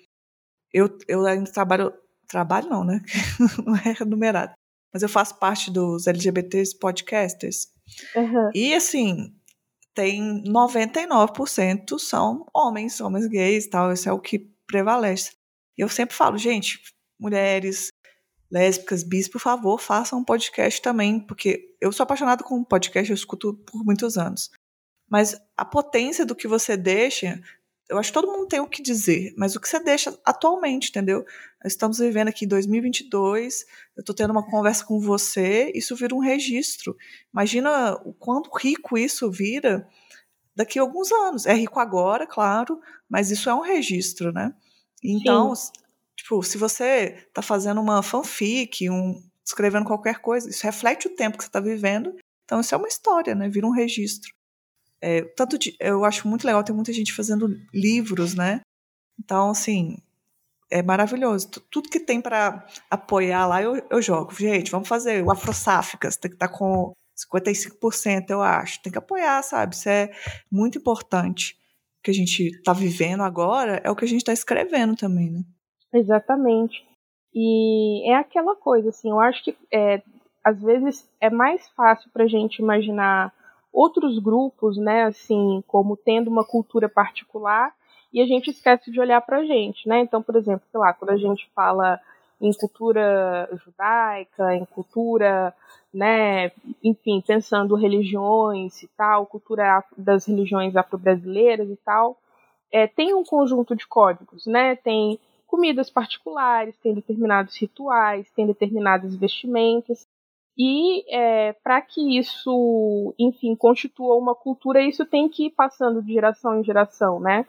eu, 0.73 0.89
eu 1.07 1.25
ainda 1.27 1.51
trabalho. 1.51 1.93
Trabalho 2.27 2.69
não, 2.69 2.85
né? 2.85 3.01
Não 3.65 3.75
é 3.75 3.95
remunerado. 3.99 4.53
Mas 4.93 5.03
eu 5.03 5.09
faço 5.09 5.39
parte 5.39 5.71
dos 5.71 6.07
LGBTs 6.07 6.79
podcasters. 6.79 7.69
Uhum. 8.15 8.51
E, 8.55 8.75
assim, 8.75 9.35
tem 9.95 10.45
99% 10.45 11.99
são 11.99 12.47
homens, 12.55 13.01
homens 13.01 13.27
gays 13.27 13.65
e 13.65 13.71
tal. 13.71 13.91
Isso 13.91 14.09
é 14.11 14.13
o 14.13 14.21
que 14.21 14.39
prevalece. 14.67 15.33
E 15.77 15.81
eu 15.81 15.89
sempre 15.89 16.15
falo, 16.15 16.37
gente, 16.37 16.79
mulheres, 17.19 17.89
lésbicas, 18.51 19.03
bis, 19.03 19.29
por 19.29 19.41
favor, 19.41 19.79
façam 19.79 20.19
um 20.19 20.25
podcast 20.25 20.81
também, 20.81 21.21
porque 21.21 21.75
eu 21.81 21.93
sou 21.93 22.05
apaixonado 22.05 22.43
com 22.43 22.65
podcast, 22.65 23.11
eu 23.11 23.15
escuto 23.15 23.55
por 23.55 23.85
muitos 23.85 24.17
anos. 24.17 24.51
Mas 25.11 25.37
a 25.57 25.65
potência 25.65 26.25
do 26.25 26.35
que 26.35 26.49
você 26.49 26.77
deixa, 26.77 27.41
eu 27.89 27.99
acho 27.99 28.11
que 28.11 28.15
todo 28.21 28.31
mundo 28.31 28.47
tem 28.47 28.61
o 28.61 28.69
que 28.69 28.83
dizer, 28.83 29.35
mas 29.37 29.57
o 29.57 29.61
que 29.61 29.69
você 29.69 29.81
deixa 29.81 30.19
atualmente, 30.25 30.91
entendeu? 30.91 31.25
Nós 31.63 31.73
estamos 31.73 31.99
vivendo 31.99 32.29
aqui 32.29 32.45
em 32.45 32.49
2022, 32.49 33.65
eu 33.97 34.01
estou 34.01 34.15
tendo 34.15 34.31
uma 34.31 34.49
conversa 34.49 34.85
com 34.85 35.01
você, 35.01 35.73
isso 35.75 35.97
vira 35.97 36.15
um 36.15 36.21
registro. 36.21 36.97
Imagina 37.33 37.95
o 38.05 38.13
quanto 38.13 38.51
rico 38.57 38.97
isso 38.99 39.31
vira 39.31 39.89
daqui 40.55 40.79
a 40.79 40.83
alguns 40.83 41.11
anos. 41.13 41.47
É 41.47 41.55
rico 41.55 41.81
agora, 41.81 42.27
claro, 42.27 42.81
mas 43.09 43.31
isso 43.31 43.49
é 43.49 43.55
um 43.55 43.61
registro, 43.61 44.33
né? 44.33 44.55
Então, 45.03 45.55
Sim. 45.55 45.73
Tipo, 46.29 46.43
se 46.43 46.59
você 46.59 47.25
está 47.27 47.41
fazendo 47.41 47.81
uma 47.81 48.03
fanfic, 48.03 48.91
um, 48.91 49.19
escrevendo 49.43 49.87
qualquer 49.87 50.19
coisa, 50.19 50.51
isso 50.51 50.63
reflete 50.63 51.07
o 51.07 51.17
tempo 51.17 51.39
que 51.39 51.45
você 51.45 51.49
está 51.49 51.59
vivendo. 51.59 52.15
Então, 52.45 52.61
isso 52.61 52.75
é 52.75 52.79
uma 52.79 52.87
história, 52.87 53.35
né? 53.35 53.49
Vira 53.49 53.67
um 53.67 53.71
registro. 53.71 54.31
É, 55.01 55.23
tanto 55.23 55.59
de, 55.59 55.75
eu 55.81 56.05
acho 56.05 56.29
muito 56.29 56.47
legal, 56.47 56.63
tem 56.63 56.75
muita 56.75 56.93
gente 56.93 57.15
fazendo 57.15 57.49
livros, 57.73 58.35
né? 58.35 58.61
Então, 59.19 59.53
assim, 59.53 59.97
é 60.71 60.83
maravilhoso. 60.83 61.49
Tudo 61.71 61.89
que 61.89 61.99
tem 61.99 62.21
para 62.21 62.67
apoiar 62.91 63.47
lá, 63.47 63.63
eu, 63.63 63.83
eu 63.91 64.03
jogo. 64.03 64.35
Gente, 64.35 64.71
vamos 64.71 64.87
fazer 64.87 65.25
o 65.25 65.31
Afrosáficas, 65.31 66.19
tem 66.19 66.31
que 66.31 66.37
estar 66.37 66.49
tá 66.49 66.59
com 66.59 66.93
55%, 67.17 68.27
eu 68.29 68.43
acho. 68.43 68.83
Tem 68.83 68.93
que 68.93 68.99
apoiar, 68.99 69.43
sabe? 69.43 69.75
Isso 69.75 69.89
é 69.89 70.11
muito 70.53 70.77
importante. 70.77 71.57
O 72.01 72.03
que 72.03 72.11
a 72.11 72.15
gente 72.15 72.49
está 72.49 72.75
vivendo 72.75 73.23
agora 73.23 73.81
é 73.83 73.91
o 73.91 73.97
que 73.97 74.05
a 74.05 74.09
gente 74.09 74.21
está 74.21 74.35
escrevendo 74.35 74.95
também, 74.95 75.31
né? 75.31 75.43
Exatamente. 75.93 76.87
E 77.35 78.11
é 78.11 78.17
aquela 78.17 78.55
coisa, 78.57 78.89
assim, 78.91 79.11
eu 79.11 79.21
acho 79.21 79.43
que 79.45 79.57
é, 79.73 80.03
às 80.45 80.61
vezes 80.61 81.09
é 81.21 81.31
mais 81.31 81.69
fácil 81.71 82.11
para 82.13 82.25
a 82.25 82.29
gente 82.29 82.61
imaginar 82.61 83.33
outros 83.73 84.19
grupos, 84.19 84.77
né, 84.79 85.05
assim, 85.05 85.63
como 85.67 85.97
tendo 85.97 86.29
uma 86.31 86.45
cultura 86.45 86.89
particular, 86.89 87.73
e 88.13 88.21
a 88.23 88.27
gente 88.27 88.51
esquece 88.51 88.91
de 88.91 88.99
olhar 89.01 89.21
para 89.21 89.39
a 89.39 89.45
gente, 89.45 89.87
né? 89.87 90.01
Então, 90.01 90.23
por 90.23 90.35
exemplo, 90.37 90.67
sei 90.71 90.81
lá, 90.81 90.95
quando 90.95 91.11
a 91.11 91.17
gente 91.19 91.49
fala 91.55 92.01
em 92.41 92.51
cultura 92.55 93.49
judaica, 93.65 94.55
em 94.55 94.65
cultura, 94.65 95.55
né, 95.93 96.51
enfim, 96.83 97.23
pensando 97.27 97.75
religiões 97.75 98.83
e 98.83 98.89
tal, 98.97 99.27
cultura 99.27 99.85
das 99.97 100.25
religiões 100.27 100.75
afro-brasileiras 100.75 101.69
e 101.69 101.77
tal, 101.85 102.17
é, 102.73 102.87
tem 102.87 103.15
um 103.15 103.25
conjunto 103.25 103.77
de 103.77 103.87
códigos, 103.87 104.47
né? 104.47 104.77
Tem 104.77 105.19
comidas 105.59 105.91
particulares, 105.91 106.79
tem 106.79 106.95
determinados 106.95 107.61
rituais, 107.61 108.31
tem 108.31 108.47
determinadas 108.47 109.17
vestimentas. 109.17 110.07
E 110.57 111.05
é, 111.13 111.53
para 111.53 111.81
que 111.81 112.17
isso, 112.17 113.13
enfim, 113.19 113.57
constitua 113.57 114.15
uma 114.15 114.37
cultura, 114.37 114.81
isso 114.81 115.05
tem 115.05 115.29
que 115.29 115.47
ir 115.47 115.51
passando 115.51 116.01
de 116.01 116.13
geração 116.13 116.61
em 116.61 116.65
geração, 116.65 117.19
né? 117.19 117.45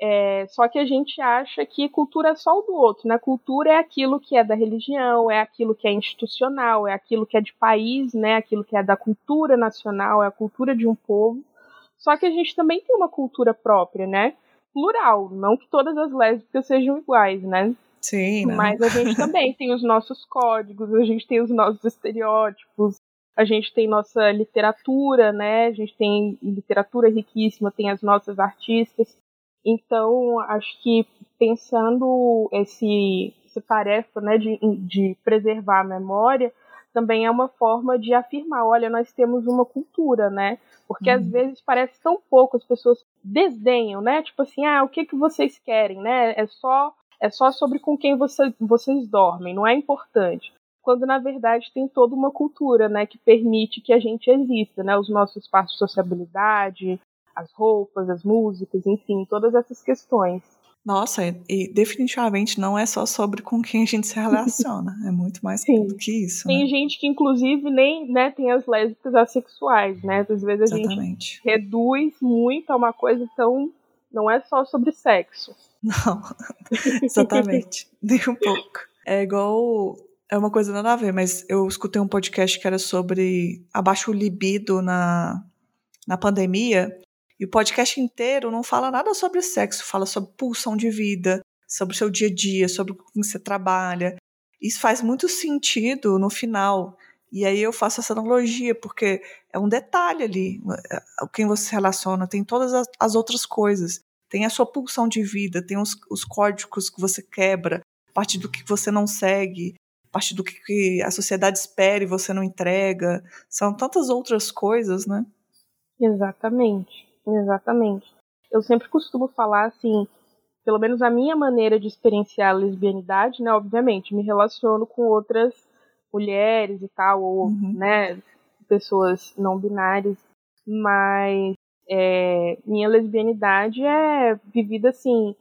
É, 0.00 0.46
só 0.48 0.68
que 0.68 0.78
a 0.78 0.86
gente 0.86 1.20
acha 1.20 1.66
que 1.66 1.88
cultura 1.88 2.30
é 2.30 2.34
só 2.36 2.56
o 2.56 2.62
do 2.62 2.72
outro, 2.72 3.08
né? 3.08 3.18
Cultura 3.18 3.72
é 3.72 3.78
aquilo 3.78 4.20
que 4.20 4.36
é 4.36 4.44
da 4.44 4.54
religião, 4.54 5.28
é 5.28 5.40
aquilo 5.40 5.74
que 5.74 5.88
é 5.88 5.92
institucional, 5.92 6.86
é 6.86 6.94
aquilo 6.94 7.26
que 7.26 7.36
é 7.36 7.40
de 7.40 7.52
país, 7.54 8.14
né? 8.14 8.36
Aquilo 8.36 8.64
que 8.64 8.76
é 8.76 8.82
da 8.82 8.96
cultura 8.96 9.56
nacional, 9.56 10.22
é 10.22 10.28
a 10.28 10.32
cultura 10.32 10.74
de 10.74 10.86
um 10.86 10.94
povo. 10.94 11.42
Só 11.98 12.16
que 12.16 12.26
a 12.26 12.30
gente 12.30 12.54
também 12.54 12.80
tem 12.80 12.96
uma 12.96 13.08
cultura 13.08 13.52
própria, 13.52 14.06
né? 14.06 14.34
Plural, 14.72 15.30
não 15.30 15.56
que 15.56 15.68
todas 15.68 15.96
as 15.96 16.12
lésbicas 16.12 16.66
sejam 16.66 16.98
iguais, 16.98 17.42
né? 17.42 17.74
Sim. 18.00 18.46
Não. 18.46 18.56
Mas 18.56 18.80
a 18.80 18.88
gente 18.88 19.16
também 19.16 19.52
tem 19.54 19.72
os 19.72 19.82
nossos 19.82 20.24
códigos, 20.24 20.92
a 20.94 21.04
gente 21.04 21.26
tem 21.26 21.40
os 21.40 21.50
nossos 21.50 21.84
estereótipos, 21.84 22.96
a 23.36 23.44
gente 23.44 23.72
tem 23.72 23.88
nossa 23.88 24.30
literatura, 24.30 25.32
né? 25.32 25.66
A 25.66 25.72
gente 25.72 25.96
tem 25.96 26.38
literatura 26.42 27.08
riquíssima, 27.08 27.70
tem 27.70 27.90
as 27.90 28.02
nossas 28.02 28.38
artistas. 28.38 29.16
Então, 29.64 30.40
acho 30.40 30.82
que 30.82 31.06
pensando 31.38 32.48
esse, 32.52 33.34
essa 33.44 33.60
tarefa 33.60 34.20
né, 34.20 34.38
de, 34.38 34.58
de 34.78 35.16
preservar 35.24 35.80
a 35.80 35.84
memória, 35.84 36.52
também 36.92 37.26
é 37.26 37.30
uma 37.30 37.48
forma 37.48 37.98
de 37.98 38.12
afirmar, 38.12 38.66
olha, 38.66 38.90
nós 38.90 39.12
temos 39.12 39.46
uma 39.46 39.64
cultura, 39.64 40.28
né? 40.30 40.58
Porque 40.86 41.10
às 41.10 41.22
uhum. 41.24 41.30
vezes 41.30 41.60
parece 41.60 42.00
tão 42.00 42.20
pouco, 42.28 42.56
as 42.56 42.64
pessoas 42.64 43.04
desdenham, 43.22 44.00
né? 44.00 44.22
Tipo 44.22 44.42
assim, 44.42 44.64
ah, 44.64 44.82
o 44.82 44.88
que 44.88 45.04
que 45.04 45.16
vocês 45.16 45.58
querem, 45.58 46.00
né? 46.00 46.34
É 46.36 46.46
só 46.46 46.94
é 47.20 47.28
só 47.28 47.52
sobre 47.52 47.78
com 47.78 47.98
quem 47.98 48.16
você, 48.16 48.52
vocês 48.58 49.06
dormem, 49.06 49.54
não 49.54 49.66
é 49.66 49.74
importante. 49.74 50.52
Quando 50.82 51.04
na 51.04 51.18
verdade 51.18 51.70
tem 51.72 51.86
toda 51.86 52.14
uma 52.14 52.30
cultura, 52.30 52.88
né, 52.88 53.04
que 53.04 53.18
permite 53.18 53.82
que 53.82 53.92
a 53.92 53.98
gente 53.98 54.30
exista, 54.30 54.82
né? 54.82 54.96
Os 54.96 55.10
nossos 55.10 55.44
espaços 55.44 55.72
de 55.72 55.78
sociabilidade, 55.78 56.98
as 57.36 57.52
roupas, 57.52 58.08
as 58.08 58.24
músicas, 58.24 58.86
enfim, 58.86 59.26
todas 59.28 59.54
essas 59.54 59.82
questões. 59.82 60.42
Nossa, 60.84 61.22
e 61.48 61.70
definitivamente 61.72 62.58
não 62.58 62.78
é 62.78 62.86
só 62.86 63.04
sobre 63.04 63.42
com 63.42 63.60
quem 63.60 63.82
a 63.82 63.86
gente 63.86 64.06
se 64.06 64.14
relaciona, 64.14 64.96
é 65.06 65.10
muito 65.10 65.40
mais 65.44 65.60
Sim. 65.60 65.86
do 65.86 65.94
que 65.94 66.24
isso. 66.24 66.46
Tem 66.46 66.62
né? 66.62 66.66
gente 66.66 66.98
que, 66.98 67.06
inclusive, 67.06 67.70
nem 67.70 68.10
né, 68.10 68.30
tem 68.30 68.50
as 68.50 68.66
lésbicas 68.66 69.14
assexuais, 69.14 70.02
né? 70.02 70.26
Às 70.28 70.42
vezes 70.42 70.72
a 70.72 70.78
Exatamente. 70.78 71.34
gente 71.34 71.42
reduz 71.44 72.14
muito 72.20 72.70
a 72.70 72.76
uma 72.76 72.92
coisa, 72.94 73.22
então 73.30 73.70
não 74.10 74.30
é 74.30 74.40
só 74.40 74.64
sobre 74.64 74.90
sexo. 74.92 75.54
Não, 75.82 76.22
exatamente, 77.02 77.86
nem 78.02 78.20
um 78.28 78.34
pouco. 78.34 78.80
É 79.06 79.22
igual. 79.22 79.96
É 80.30 80.38
uma 80.38 80.50
coisa 80.50 80.72
nada 80.72 80.92
a 80.92 80.96
ver, 80.96 81.12
mas 81.12 81.44
eu 81.48 81.66
escutei 81.66 82.00
um 82.00 82.06
podcast 82.06 82.58
que 82.58 82.66
era 82.66 82.78
sobre 82.78 83.66
abaixo 83.74 84.12
o 84.12 84.14
libido 84.14 84.80
na, 84.80 85.44
na 86.06 86.16
pandemia. 86.16 86.96
E 87.40 87.46
o 87.46 87.48
podcast 87.48 87.98
inteiro 87.98 88.50
não 88.50 88.62
fala 88.62 88.90
nada 88.90 89.14
sobre 89.14 89.40
sexo, 89.40 89.86
fala 89.86 90.04
sobre 90.04 90.30
pulsão 90.36 90.76
de 90.76 90.90
vida, 90.90 91.40
sobre 91.66 91.94
o 91.94 91.96
seu 91.96 92.10
dia 92.10 92.28
a 92.28 92.34
dia, 92.34 92.68
sobre 92.68 92.92
como 92.92 93.24
você 93.24 93.38
trabalha. 93.38 94.16
Isso 94.60 94.78
faz 94.78 95.00
muito 95.00 95.26
sentido 95.26 96.18
no 96.18 96.28
final. 96.28 96.98
E 97.32 97.46
aí 97.46 97.58
eu 97.58 97.72
faço 97.72 98.00
essa 98.00 98.12
analogia, 98.12 98.74
porque 98.74 99.22
é 99.50 99.58
um 99.58 99.70
detalhe 99.70 100.22
ali, 100.22 100.60
o 101.22 101.28
quem 101.28 101.46
você 101.46 101.64
se 101.64 101.72
relaciona, 101.72 102.26
tem 102.26 102.44
todas 102.44 102.74
as, 102.74 102.86
as 102.98 103.14
outras 103.14 103.46
coisas. 103.46 104.00
Tem 104.28 104.44
a 104.44 104.50
sua 104.50 104.66
pulsão 104.66 105.08
de 105.08 105.22
vida, 105.22 105.64
tem 105.64 105.78
os, 105.78 105.96
os 106.10 106.24
códigos 106.24 106.90
que 106.90 107.00
você 107.00 107.22
quebra, 107.22 107.80
a 108.10 108.12
partir 108.12 108.36
do 108.36 108.50
que 108.50 108.62
você 108.68 108.90
não 108.90 109.06
segue, 109.06 109.76
a 110.08 110.12
partir 110.12 110.34
do 110.34 110.44
que 110.44 111.00
a 111.02 111.10
sociedade 111.10 111.58
espera 111.58 112.04
e 112.04 112.06
você 112.06 112.34
não 112.34 112.42
entrega. 112.42 113.24
São 113.48 113.74
tantas 113.74 114.10
outras 114.10 114.50
coisas, 114.50 115.06
né? 115.06 115.24
Exatamente. 115.98 117.09
Exatamente. 117.26 118.06
Eu 118.50 118.62
sempre 118.62 118.88
costumo 118.88 119.28
falar 119.28 119.66
assim, 119.66 120.06
pelo 120.64 120.78
menos 120.78 121.02
a 121.02 121.10
minha 121.10 121.36
maneira 121.36 121.78
de 121.78 121.86
experienciar 121.86 122.50
a 122.50 122.58
lesbianidade, 122.58 123.42
né? 123.42 123.52
Obviamente, 123.52 124.14
me 124.14 124.22
relaciono 124.22 124.86
com 124.86 125.02
outras 125.02 125.54
mulheres 126.12 126.82
e 126.82 126.88
tal, 126.88 127.22
ou, 127.22 127.46
uhum. 127.46 127.72
né, 127.74 128.20
pessoas 128.68 129.34
não 129.36 129.58
binárias, 129.58 130.18
mas 130.66 131.54
É, 131.92 132.56
minha 132.64 132.88
lesbianidade 132.88 133.82
é 133.84 134.36
vivida 134.54 134.90
assim 134.90 135.34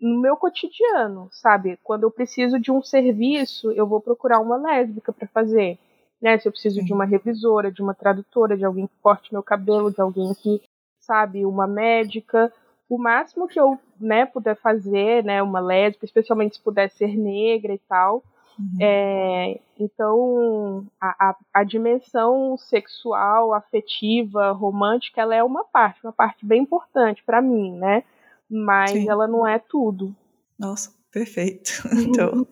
no 0.00 0.20
meu 0.20 0.36
cotidiano, 0.36 1.28
sabe? 1.30 1.78
Quando 1.84 2.02
eu 2.02 2.10
preciso 2.10 2.58
de 2.58 2.72
um 2.72 2.82
serviço, 2.82 3.70
eu 3.72 3.86
vou 3.86 4.00
procurar 4.00 4.40
uma 4.40 4.56
lésbica 4.56 5.12
para 5.12 5.28
fazer. 5.28 5.78
Né? 6.20 6.36
Se 6.38 6.48
eu 6.48 6.52
preciso 6.52 6.80
Sim. 6.80 6.86
de 6.86 6.92
uma 6.92 7.04
revisora, 7.04 7.70
de 7.70 7.80
uma 7.80 7.94
tradutora, 7.94 8.56
de 8.56 8.64
alguém 8.64 8.88
que 8.88 8.96
corte 9.00 9.32
meu 9.32 9.42
cabelo, 9.42 9.92
de 9.92 10.00
alguém 10.00 10.34
que, 10.34 10.60
sabe, 11.04 11.44
uma 11.44 11.66
médica. 11.66 12.52
O 12.88 12.98
máximo 12.98 13.48
que 13.48 13.58
eu 13.58 13.78
né, 14.00 14.26
puder 14.26 14.56
fazer, 14.56 15.24
né, 15.24 15.42
uma 15.42 15.60
lésbica, 15.60 16.04
especialmente 16.04 16.56
se 16.56 16.62
puder 16.62 16.90
ser 16.90 17.16
negra 17.16 17.74
e 17.74 17.78
tal. 17.78 18.22
Uhum. 18.58 18.76
É, 18.80 19.60
então, 19.80 20.86
a, 21.00 21.30
a, 21.30 21.36
a, 21.54 21.64
dimensão 21.64 22.56
sexual, 22.56 23.52
afetiva, 23.52 24.52
romântica, 24.52 25.20
ela 25.20 25.34
é 25.34 25.42
uma 25.42 25.64
parte, 25.64 26.04
uma 26.04 26.12
parte 26.12 26.46
bem 26.46 26.62
importante 26.62 27.22
para 27.24 27.42
mim, 27.42 27.72
né? 27.76 28.04
mas 28.54 28.92
Sim. 28.92 29.08
ela 29.08 29.26
não 29.26 29.46
é 29.46 29.58
tudo. 29.58 30.14
Nossa, 30.58 30.92
perfeito. 31.10 31.70
Então, 31.92 32.46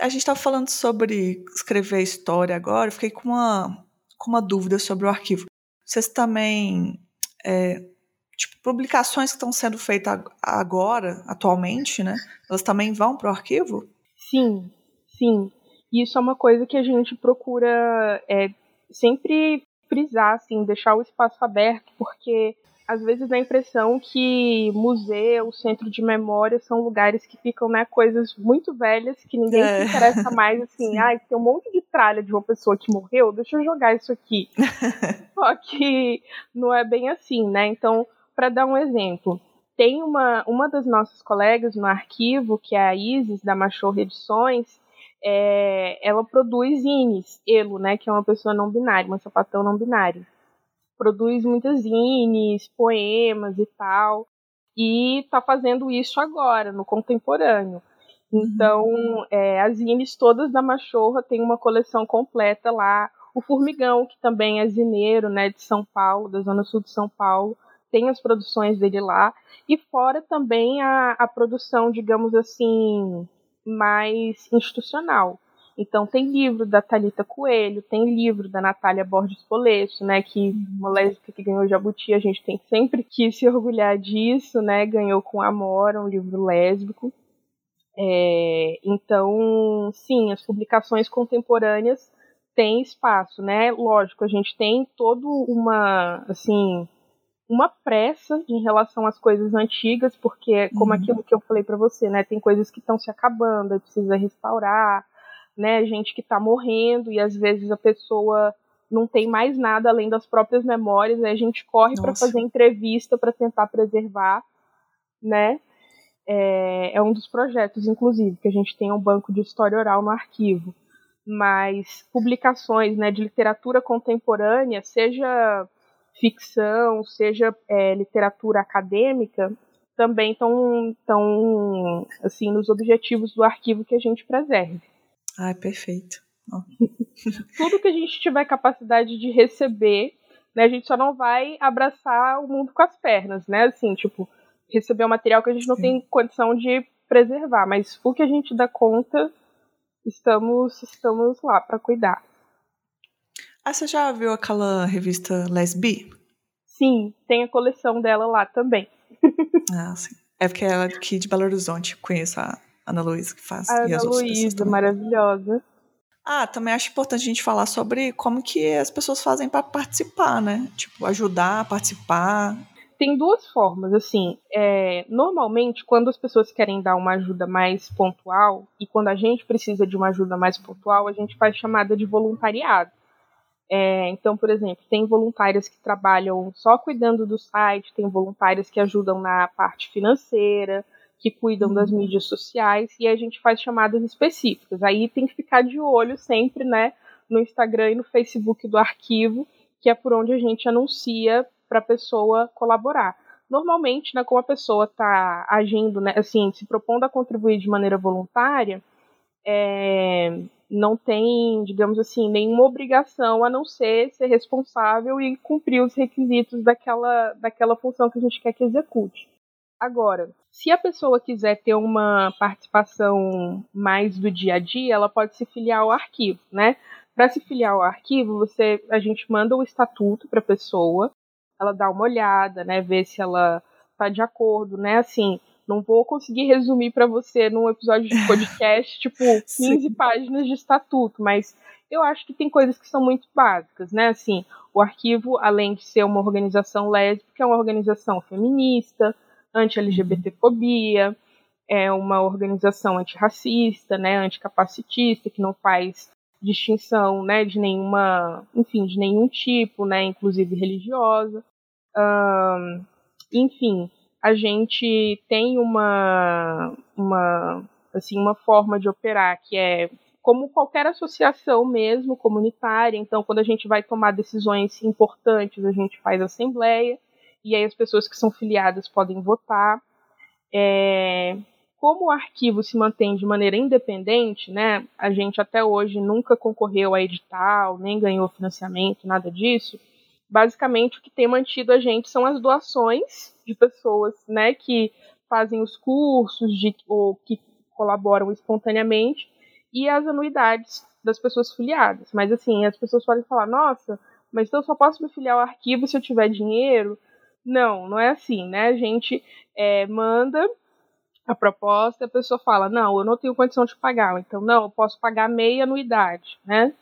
a 0.00 0.08
gente 0.08 0.20
estava 0.20 0.38
falando 0.38 0.70
sobre 0.70 1.44
escrever 1.54 2.00
história 2.00 2.56
agora, 2.56 2.88
eu 2.88 2.92
fiquei 2.92 3.10
com 3.10 3.28
uma, 3.28 3.84
com 4.16 4.30
uma 4.30 4.40
dúvida 4.40 4.78
sobre 4.78 5.04
o 5.06 5.08
arquivo. 5.08 5.46
Vocês 5.84 6.08
também, 6.08 6.98
é, 7.44 7.80
tipo, 8.36 8.62
publicações 8.62 9.30
que 9.30 9.36
estão 9.36 9.52
sendo 9.52 9.78
feitas 9.78 10.20
agora, 10.42 11.22
atualmente, 11.26 12.02
né? 12.02 12.16
Elas 12.48 12.62
também 12.62 12.92
vão 12.92 13.16
para 13.16 13.30
o 13.30 13.34
arquivo? 13.34 13.88
Sim, 14.16 14.70
sim. 15.06 15.50
Isso 15.92 16.18
é 16.18 16.20
uma 16.20 16.34
coisa 16.34 16.66
que 16.66 16.76
a 16.76 16.82
gente 16.82 17.14
procura 17.14 18.22
é, 18.28 18.50
sempre 18.90 19.62
frisar, 19.88 20.34
assim, 20.34 20.64
deixar 20.64 20.94
o 20.94 21.02
espaço 21.02 21.44
aberto, 21.44 21.92
porque 21.96 22.56
às 22.86 23.02
vezes 23.02 23.28
dá 23.28 23.36
a 23.36 23.38
impressão 23.38 23.98
que 23.98 24.70
museu, 24.72 25.50
centro 25.52 25.90
de 25.90 26.02
memória 26.02 26.58
são 26.58 26.82
lugares 26.82 27.24
que 27.24 27.38
ficam, 27.38 27.68
né, 27.68 27.86
coisas 27.86 28.34
muito 28.36 28.74
velhas 28.74 29.16
que 29.24 29.38
ninguém 29.38 29.62
é. 29.62 29.80
se 29.80 29.88
interessa 29.88 30.30
mais, 30.30 30.60
assim, 30.62 30.98
ah, 30.98 31.18
tem 31.18 31.36
um 31.36 31.40
monte 31.40 31.72
de 31.72 31.80
tralha 31.80 32.22
de 32.22 32.30
uma 32.30 32.42
pessoa 32.42 32.76
que 32.76 32.92
morreu, 32.92 33.32
deixa 33.32 33.56
eu 33.56 33.64
jogar 33.64 33.94
isso 33.94 34.12
aqui. 34.12 34.48
Só 35.34 35.56
que 35.56 36.22
não 36.54 36.72
é 36.72 36.84
bem 36.84 37.08
assim, 37.08 37.48
né? 37.48 37.66
Então, 37.66 38.06
para 38.36 38.50
dar 38.50 38.66
um 38.66 38.76
exemplo, 38.76 39.40
tem 39.76 40.02
uma, 40.02 40.44
uma 40.46 40.68
das 40.68 40.84
nossas 40.84 41.22
colegas 41.22 41.74
no 41.74 41.86
arquivo, 41.86 42.58
que 42.58 42.76
é 42.76 42.88
a 42.88 42.94
Isis, 42.94 43.42
da 43.42 43.54
Machorra 43.54 44.02
Edições, 44.02 44.78
é, 45.24 45.98
ela 46.06 46.22
produz 46.22 46.82
zines, 46.82 47.40
Elo, 47.48 47.78
né, 47.78 47.96
que 47.96 48.10
é 48.10 48.12
uma 48.12 48.22
pessoa 48.22 48.54
não 48.54 48.68
binária, 48.68 49.08
uma 49.08 49.18
sapatão 49.18 49.62
não 49.62 49.78
binária 49.78 50.24
produz 50.96 51.44
muitas 51.44 51.80
zines, 51.80 52.68
poemas 52.76 53.58
e 53.58 53.66
tal, 53.78 54.26
e 54.76 55.20
está 55.20 55.40
fazendo 55.40 55.90
isso 55.90 56.20
agora, 56.20 56.72
no 56.72 56.84
contemporâneo. 56.84 57.82
Uhum. 58.32 58.42
Então, 58.42 58.84
uhum. 58.84 59.24
é, 59.30 59.60
as 59.60 59.76
zines 59.76 60.16
todas 60.16 60.50
da 60.50 60.62
Machorra 60.62 61.22
tem 61.22 61.40
uma 61.40 61.56
coleção 61.56 62.04
completa 62.04 62.70
lá. 62.70 63.10
O 63.34 63.40
Formigão, 63.40 64.06
que 64.06 64.16
também 64.20 64.60
é 64.60 64.68
zineiro, 64.68 65.28
né, 65.28 65.50
de 65.50 65.62
São 65.62 65.84
Paulo, 65.84 66.28
da 66.28 66.40
Zona 66.40 66.64
Sul 66.64 66.80
de 66.80 66.90
São 66.90 67.08
Paulo, 67.08 67.56
tem 67.90 68.08
as 68.08 68.20
produções 68.20 68.78
dele 68.78 69.00
lá. 69.00 69.32
E 69.68 69.76
fora 69.76 70.20
também 70.20 70.82
a, 70.82 71.12
a 71.12 71.28
produção, 71.28 71.90
digamos 71.90 72.34
assim, 72.34 73.28
mais 73.64 74.52
institucional. 74.52 75.38
Então 75.76 76.06
tem 76.06 76.30
livro 76.30 76.64
da 76.64 76.80
Talita 76.80 77.24
Coelho, 77.24 77.82
tem 77.82 78.14
livro 78.14 78.48
da 78.48 78.60
Natália 78.60 79.04
Borges 79.04 79.42
Polesso, 79.42 80.04
né, 80.04 80.22
que 80.22 80.54
uma 80.78 80.88
lésbica 80.88 81.32
que 81.32 81.42
ganhou 81.42 81.66
Jabuti, 81.66 82.14
a 82.14 82.18
gente 82.20 82.44
tem 82.44 82.60
sempre 82.68 83.02
que 83.02 83.32
se 83.32 83.48
orgulhar 83.48 83.98
disso, 83.98 84.62
né, 84.62 84.86
ganhou 84.86 85.20
com 85.20 85.42
Amor, 85.42 85.96
um 85.96 86.06
livro 86.06 86.44
lésbico. 86.44 87.12
É, 87.96 88.78
então, 88.84 89.90
sim, 89.92 90.32
as 90.32 90.42
publicações 90.42 91.08
contemporâneas 91.08 92.12
têm 92.54 92.80
espaço, 92.80 93.42
né? 93.42 93.70
Lógico, 93.72 94.24
a 94.24 94.28
gente 94.28 94.56
tem 94.56 94.86
todo 94.96 95.28
uma, 95.48 96.24
assim, 96.28 96.88
uma 97.48 97.68
pressa 97.68 98.42
em 98.48 98.62
relação 98.62 99.06
às 99.06 99.18
coisas 99.18 99.54
antigas, 99.54 100.16
porque 100.16 100.68
como 100.70 100.92
uhum. 100.92 100.98
aquilo 100.98 101.22
que 101.22 101.34
eu 101.34 101.40
falei 101.40 101.62
para 101.62 101.76
você, 101.76 102.08
né, 102.08 102.24
tem 102.24 102.40
coisas 102.40 102.70
que 102.70 102.80
estão 102.80 102.98
se 102.98 103.10
acabando, 103.10 103.80
precisa 103.80 104.16
restaurar, 104.16 105.04
né? 105.56 105.84
Gente 105.84 106.14
que 106.14 106.20
está 106.20 106.38
morrendo 106.40 107.12
e 107.12 107.20
às 107.20 107.36
vezes 107.36 107.70
a 107.70 107.76
pessoa 107.76 108.54
não 108.90 109.06
tem 109.06 109.26
mais 109.26 109.56
nada 109.56 109.88
além 109.88 110.08
das 110.08 110.26
próprias 110.26 110.64
memórias, 110.64 111.22
aí 111.22 111.32
a 111.32 111.36
gente 111.36 111.64
corre 111.64 111.94
para 111.96 112.14
fazer 112.14 112.40
entrevista 112.40 113.18
para 113.18 113.32
tentar 113.32 113.66
preservar, 113.66 114.42
né? 115.22 115.58
É, 116.26 116.92
é, 116.94 117.02
um 117.02 117.12
dos 117.12 117.26
projetos, 117.26 117.86
inclusive, 117.86 118.36
que 118.40 118.48
a 118.48 118.52
gente 118.52 118.76
tem 118.76 118.90
um 118.90 118.98
banco 118.98 119.32
de 119.32 119.40
história 119.40 119.78
oral 119.78 120.02
no 120.02 120.10
arquivo. 120.10 120.74
Mas 121.26 122.06
publicações 122.12 122.96
né, 122.96 123.10
de 123.10 123.22
literatura 123.22 123.80
contemporânea, 123.80 124.82
seja 124.82 125.68
ficção, 126.20 127.02
seja 127.04 127.54
é, 127.68 127.94
literatura 127.94 128.60
acadêmica, 128.60 129.52
também 129.96 130.32
estão 130.32 132.06
assim 132.22 132.50
nos 132.50 132.68
objetivos 132.68 133.34
do 133.34 133.42
arquivo 133.42 133.84
que 133.84 133.94
a 133.94 133.98
gente 133.98 134.24
preserve. 134.24 134.80
Ai, 135.38 135.54
perfeito. 135.54 136.22
Tudo 137.56 137.80
que 137.80 137.88
a 137.88 137.92
gente 137.92 138.20
tiver 138.20 138.44
capacidade 138.44 139.18
de 139.18 139.30
receber, 139.30 140.14
né? 140.54 140.64
A 140.64 140.68
gente 140.68 140.86
só 140.86 140.96
não 140.96 141.14
vai 141.14 141.56
abraçar 141.60 142.40
o 142.40 142.48
mundo 142.48 142.72
com 142.72 142.82
as 142.82 142.96
pernas, 143.00 143.46
né? 143.46 143.64
Assim, 143.64 143.94
tipo, 143.94 144.28
receber 144.72 145.04
um 145.04 145.08
material 145.08 145.42
que 145.42 145.50
a 145.50 145.52
gente 145.52 145.66
não 145.66 145.76
Sim. 145.76 145.82
tem 145.82 146.06
condição 146.10 146.54
de 146.54 146.86
preservar, 147.08 147.66
mas 147.66 148.00
o 148.02 148.12
que 148.12 148.22
a 148.22 148.26
gente 148.26 148.54
dá 148.54 148.68
conta, 148.68 149.32
estamos 150.04 150.82
estamos 150.82 151.40
lá 151.42 151.60
para 151.60 151.78
cuidar. 151.78 152.22
Ah, 153.64 153.72
você 153.72 153.86
já 153.86 154.12
viu 154.12 154.32
aquela 154.32 154.84
revista 154.84 155.46
Lesbi? 155.50 156.10
Sim, 156.66 157.14
tem 157.26 157.44
a 157.44 157.48
coleção 157.48 158.00
dela 158.00 158.26
lá 158.26 158.44
também. 158.44 158.88
ah, 159.72 159.94
sim. 159.96 160.14
É 160.38 160.48
porque 160.48 160.64
ela 160.64 160.84
é 160.84 160.86
aqui 160.88 161.18
de 161.18 161.28
Belo 161.28 161.44
Horizonte, 161.44 161.96
conheço 161.96 162.40
a 162.40 162.58
Ana 162.86 163.02
Luísa 163.02 163.34
que 163.34 163.40
faz. 163.40 163.68
A 163.68 163.84
Ana 163.84 164.02
Luísa, 164.02 164.64
maravilhosa. 164.64 165.62
Ah, 166.24 166.46
também 166.46 166.72
acho 166.72 166.90
importante 166.90 167.22
a 167.22 167.26
gente 167.26 167.42
falar 167.42 167.66
sobre 167.66 168.12
como 168.12 168.42
que 168.42 168.72
as 168.74 168.90
pessoas 168.90 169.22
fazem 169.22 169.48
para 169.48 169.62
participar, 169.62 170.40
né? 170.40 170.70
Tipo, 170.74 171.04
ajudar, 171.04 171.68
participar. 171.68 172.56
Tem 172.98 173.18
duas 173.18 173.46
formas, 173.48 173.92
assim. 173.92 174.38
É, 174.50 175.04
normalmente, 175.08 175.84
quando 175.84 176.08
as 176.08 176.16
pessoas 176.16 176.50
querem 176.50 176.80
dar 176.80 176.96
uma 176.96 177.12
ajuda 177.12 177.46
mais 177.46 177.90
pontual, 177.90 178.66
e 178.80 178.86
quando 178.86 179.08
a 179.08 179.14
gente 179.14 179.44
precisa 179.44 179.86
de 179.86 179.96
uma 179.96 180.08
ajuda 180.08 180.36
mais 180.36 180.56
pontual, 180.56 181.08
a 181.08 181.12
gente 181.12 181.36
faz 181.36 181.56
chamada 181.56 181.94
de 181.94 182.06
voluntariado. 182.06 182.90
É, 183.70 184.08
então, 184.08 184.36
por 184.36 184.48
exemplo, 184.48 184.84
tem 184.88 185.06
voluntárias 185.06 185.68
que 185.68 185.76
trabalham 185.82 186.52
só 186.54 186.78
cuidando 186.78 187.26
do 187.26 187.38
site, 187.38 187.92
tem 187.94 188.08
voluntárias 188.08 188.70
que 188.70 188.80
ajudam 188.80 189.20
na 189.20 189.48
parte 189.48 189.90
financeira, 189.90 190.84
que 191.18 191.30
cuidam 191.30 191.72
das 191.72 191.90
uhum. 191.90 191.98
mídias 191.98 192.24
sociais 192.24 192.94
e 192.98 193.08
a 193.08 193.16
gente 193.16 193.40
faz 193.40 193.60
chamadas 193.60 194.02
específicas. 194.02 194.82
Aí 194.82 195.08
tem 195.08 195.26
que 195.26 195.34
ficar 195.34 195.62
de 195.62 195.80
olho 195.80 196.18
sempre, 196.18 196.64
né, 196.64 196.92
no 197.28 197.40
Instagram 197.40 197.92
e 197.92 197.94
no 197.94 198.04
Facebook 198.04 198.68
do 198.68 198.76
arquivo, 198.76 199.46
que 199.80 199.88
é 199.88 199.94
por 199.94 200.12
onde 200.12 200.32
a 200.32 200.38
gente 200.38 200.68
anuncia 200.68 201.46
para 201.68 201.78
a 201.78 201.82
pessoa 201.82 202.50
colaborar. 202.54 203.16
Normalmente, 203.48 204.14
né, 204.14 204.24
como 204.24 204.38
a 204.38 204.44
pessoa 204.44 204.84
está 204.84 205.46
agindo, 205.48 206.00
né, 206.00 206.14
assim, 206.16 206.52
se 206.52 206.66
propondo 206.66 207.04
a 207.04 207.08
contribuir 207.08 207.58
de 207.58 207.68
maneira 207.68 207.96
voluntária, 207.96 208.82
é, 209.46 210.40
não 210.70 210.96
tem, 210.96 211.62
digamos 211.64 211.98
assim, 211.98 212.28
nenhuma 212.30 212.64
obrigação 212.64 213.44
a 213.44 213.50
não 213.50 213.64
ser 213.64 214.10
ser 214.14 214.26
responsável 214.26 215.20
e 215.20 215.36
cumprir 215.36 215.82
os 215.82 215.94
requisitos 215.94 216.62
daquela, 216.62 217.32
daquela 217.34 217.76
função 217.76 218.10
que 218.10 218.18
a 218.18 218.22
gente 218.22 218.40
quer 218.40 218.52
que 218.52 218.64
execute. 218.64 219.28
Agora, 219.78 220.30
se 220.50 220.70
a 220.70 220.78
pessoa 220.78 221.20
quiser 221.20 221.56
ter 221.56 221.74
uma 221.74 222.32
participação 222.38 223.64
mais 223.72 224.18
do 224.18 224.30
dia 224.30 224.54
a 224.54 224.58
dia, 224.58 224.94
ela 224.94 225.08
pode 225.08 225.36
se 225.36 225.44
filiar 225.44 225.80
ao 225.80 225.90
arquivo, 225.90 226.40
né? 226.50 226.76
Para 227.14 227.28
se 227.28 227.40
filiar 227.40 227.72
ao 227.72 227.82
arquivo, 227.82 228.38
você, 228.38 228.82
a 228.90 228.98
gente 228.98 229.30
manda 229.30 229.54
o 229.56 229.62
estatuto 229.62 230.28
para 230.28 230.38
a 230.38 230.42
pessoa, 230.42 231.12
ela 231.60 231.72
dá 231.72 231.90
uma 231.90 232.02
olhada, 232.02 232.64
né, 232.64 232.80
ver 232.80 233.04
se 233.04 233.20
ela 233.20 233.62
está 233.92 234.08
de 234.08 234.20
acordo, 234.20 234.76
né? 234.76 234.98
Assim, 234.98 235.38
não 235.66 235.80
vou 235.80 236.04
conseguir 236.04 236.46
resumir 236.46 236.90
para 236.90 237.06
você 237.06 237.48
num 237.48 237.68
episódio 237.68 238.08
de 238.08 238.16
podcast, 238.26 238.98
tipo, 238.98 239.16
15 239.56 239.90
páginas 239.90 240.46
de 240.46 240.52
estatuto, 240.52 241.22
mas 241.22 241.56
eu 241.90 242.02
acho 242.02 242.26
que 242.26 242.34
tem 242.34 242.50
coisas 242.50 242.78
que 242.78 242.88
são 242.88 243.02
muito 243.02 243.28
básicas, 243.34 243.92
né? 243.92 244.08
Assim, 244.08 244.44
o 244.72 244.80
arquivo, 244.80 245.38
além 245.38 245.74
de 245.74 245.84
ser 245.84 246.04
uma 246.04 246.20
organização 246.20 246.90
lésbica, 246.90 247.42
é 247.42 247.46
uma 247.46 247.56
organização 247.56 248.20
feminista, 248.20 249.14
anti-LGBTfobia, 249.54 251.16
é 251.68 251.90
uma 251.92 252.22
organização 252.22 252.98
antirracista, 252.98 253.96
né, 253.96 254.18
anticapacitista, 254.18 255.30
que 255.30 255.40
não 255.40 255.54
faz 255.54 256.10
distinção, 256.42 257.22
né, 257.22 257.44
de 257.44 257.58
nenhuma, 257.58 258.46
enfim, 258.54 258.84
de 258.84 258.98
nenhum 258.98 259.26
tipo, 259.28 259.86
né, 259.86 260.02
inclusive 260.02 260.54
religiosa. 260.54 261.42
Um, 261.96 262.84
enfim, 263.32 263.90
a 264.22 264.34
gente 264.34 265.22
tem 265.28 265.58
uma, 265.58 266.74
uma, 266.96 267.64
assim, 267.94 268.18
uma 268.18 268.34
forma 268.34 268.78
de 268.78 268.88
operar 268.88 269.40
que 269.42 269.56
é 269.56 269.90
como 270.22 270.48
qualquer 270.48 270.86
associação 270.86 271.66
mesmo, 271.66 272.16
comunitária. 272.16 272.96
Então, 272.96 273.22
quando 273.22 273.40
a 273.40 273.42
gente 273.42 273.68
vai 273.68 273.82
tomar 273.82 274.12
decisões 274.12 274.82
importantes, 274.82 275.62
a 275.62 275.72
gente 275.72 276.00
faz 276.00 276.22
assembleia, 276.22 276.98
e 277.44 277.54
aí 277.54 277.64
as 277.64 277.74
pessoas 277.74 278.08
que 278.08 278.16
são 278.16 278.30
filiadas 278.30 278.88
podem 278.88 279.20
votar. 279.20 279.80
É, 280.52 281.36
como 281.76 282.06
o 282.06 282.10
arquivo 282.10 282.62
se 282.62 282.78
mantém 282.78 283.14
de 283.14 283.26
maneira 283.26 283.56
independente, 283.56 284.50
né, 284.50 284.86
a 284.96 285.10
gente 285.10 285.40
até 285.40 285.62
hoje 285.62 286.00
nunca 286.00 286.36
concorreu 286.36 286.94
a 286.94 287.02
edital, 287.02 287.76
nem 287.78 288.00
ganhou 288.00 288.28
financiamento, 288.28 289.06
nada 289.06 289.30
disso. 289.30 289.78
Basicamente, 290.30 290.98
o 290.98 291.02
que 291.02 291.10
tem 291.10 291.28
mantido 291.28 291.72
a 291.72 291.78
gente 291.78 292.08
são 292.08 292.24
as 292.24 292.40
doações 292.40 293.36
de 293.46 293.54
pessoas 293.54 294.14
né, 294.26 294.54
que 294.54 294.90
fazem 295.28 295.60
os 295.60 295.76
cursos 295.76 296.58
de, 296.58 296.74
ou 296.88 297.16
que 297.16 297.38
colaboram 297.76 298.32
espontaneamente 298.32 299.28
e 299.72 299.88
as 299.88 300.06
anuidades 300.06 300.86
das 301.04 301.18
pessoas 301.18 301.52
filiadas. 301.52 302.12
Mas 302.12 302.32
assim, 302.32 302.64
as 302.64 302.78
pessoas 302.78 303.04
podem 303.04 303.24
falar, 303.24 303.46
nossa, 303.46 304.00
mas 304.32 304.48
então 304.48 304.60
eu 304.60 304.64
só 304.64 304.74
posso 304.74 305.02
me 305.02 305.08
filiar 305.10 305.34
ao 305.34 305.42
arquivo 305.42 305.86
se 305.86 305.96
eu 305.96 306.00
tiver 306.00 306.28
dinheiro? 306.28 306.98
Não, 307.44 307.88
não 307.88 307.98
é 307.98 308.10
assim, 308.10 308.48
né? 308.48 308.68
A 308.68 308.76
gente 308.76 309.22
é, 309.56 309.86
manda 309.86 310.48
a 311.26 311.34
proposta, 311.34 312.04
a 312.04 312.08
pessoa 312.08 312.38
fala, 312.38 312.68
não, 312.68 312.98
eu 312.98 313.04
não 313.04 313.16
tenho 313.16 313.34
condição 313.34 313.64
de 313.64 313.76
pagar, 313.76 314.18
então 314.20 314.40
não, 314.40 314.64
eu 314.64 314.70
posso 314.70 315.00
pagar 315.00 315.28
meia 315.28 315.64
anuidade, 315.64 316.38
né? 316.44 316.72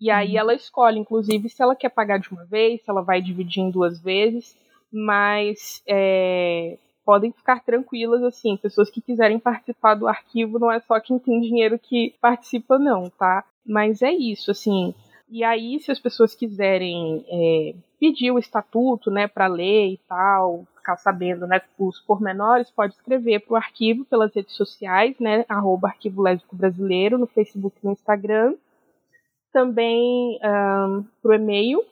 E 0.00 0.10
aí 0.10 0.32
uhum. 0.32 0.38
ela 0.38 0.54
escolhe, 0.54 0.98
inclusive, 0.98 1.48
se 1.48 1.62
ela 1.62 1.74
quer 1.74 1.88
pagar 1.88 2.18
de 2.18 2.30
uma 2.30 2.44
vez, 2.44 2.82
se 2.82 2.90
ela 2.90 3.02
vai 3.02 3.20
dividir 3.20 3.60
em 3.60 3.70
duas 3.70 4.00
vezes, 4.00 4.56
mas 4.92 5.82
é, 5.86 6.78
podem 7.04 7.32
ficar 7.32 7.64
tranquilas, 7.64 8.22
assim, 8.22 8.56
pessoas 8.56 8.90
que 8.90 9.00
quiserem 9.00 9.38
participar 9.38 9.94
do 9.94 10.06
arquivo, 10.06 10.58
não 10.58 10.70
é 10.70 10.80
só 10.80 11.00
quem 11.00 11.18
tem 11.18 11.40
dinheiro 11.40 11.78
que 11.78 12.14
participa, 12.20 12.78
não, 12.78 13.10
tá? 13.10 13.44
Mas 13.66 14.02
é 14.02 14.12
isso, 14.12 14.50
assim. 14.50 14.94
E 15.30 15.44
aí, 15.44 15.78
se 15.80 15.90
as 15.90 15.98
pessoas 15.98 16.34
quiserem 16.34 17.24
é, 17.28 17.74
pedir 18.00 18.30
o 18.30 18.38
estatuto, 18.38 19.10
né, 19.10 19.28
para 19.28 19.46
ler 19.46 19.92
e 19.92 20.00
tal, 20.08 20.66
ficar 20.76 20.96
sabendo, 20.96 21.46
né, 21.46 21.60
os 21.78 22.00
pormenores, 22.00 22.70
pode 22.70 22.94
escrever 22.94 23.40
para 23.40 23.52
o 23.52 23.56
arquivo 23.56 24.04
pelas 24.06 24.34
redes 24.34 24.56
sociais, 24.56 25.18
né, 25.20 25.44
arroba 25.48 25.88
Arquivo 25.88 26.22
Lésbico 26.22 26.56
Brasileiro, 26.56 27.18
no 27.18 27.26
Facebook 27.26 27.76
e 27.82 27.86
no 27.86 27.92
Instagram. 27.92 28.54
Também 29.52 30.38
um, 30.42 31.04
para 31.22 31.30
o 31.30 31.34
e-mail, 31.34 31.84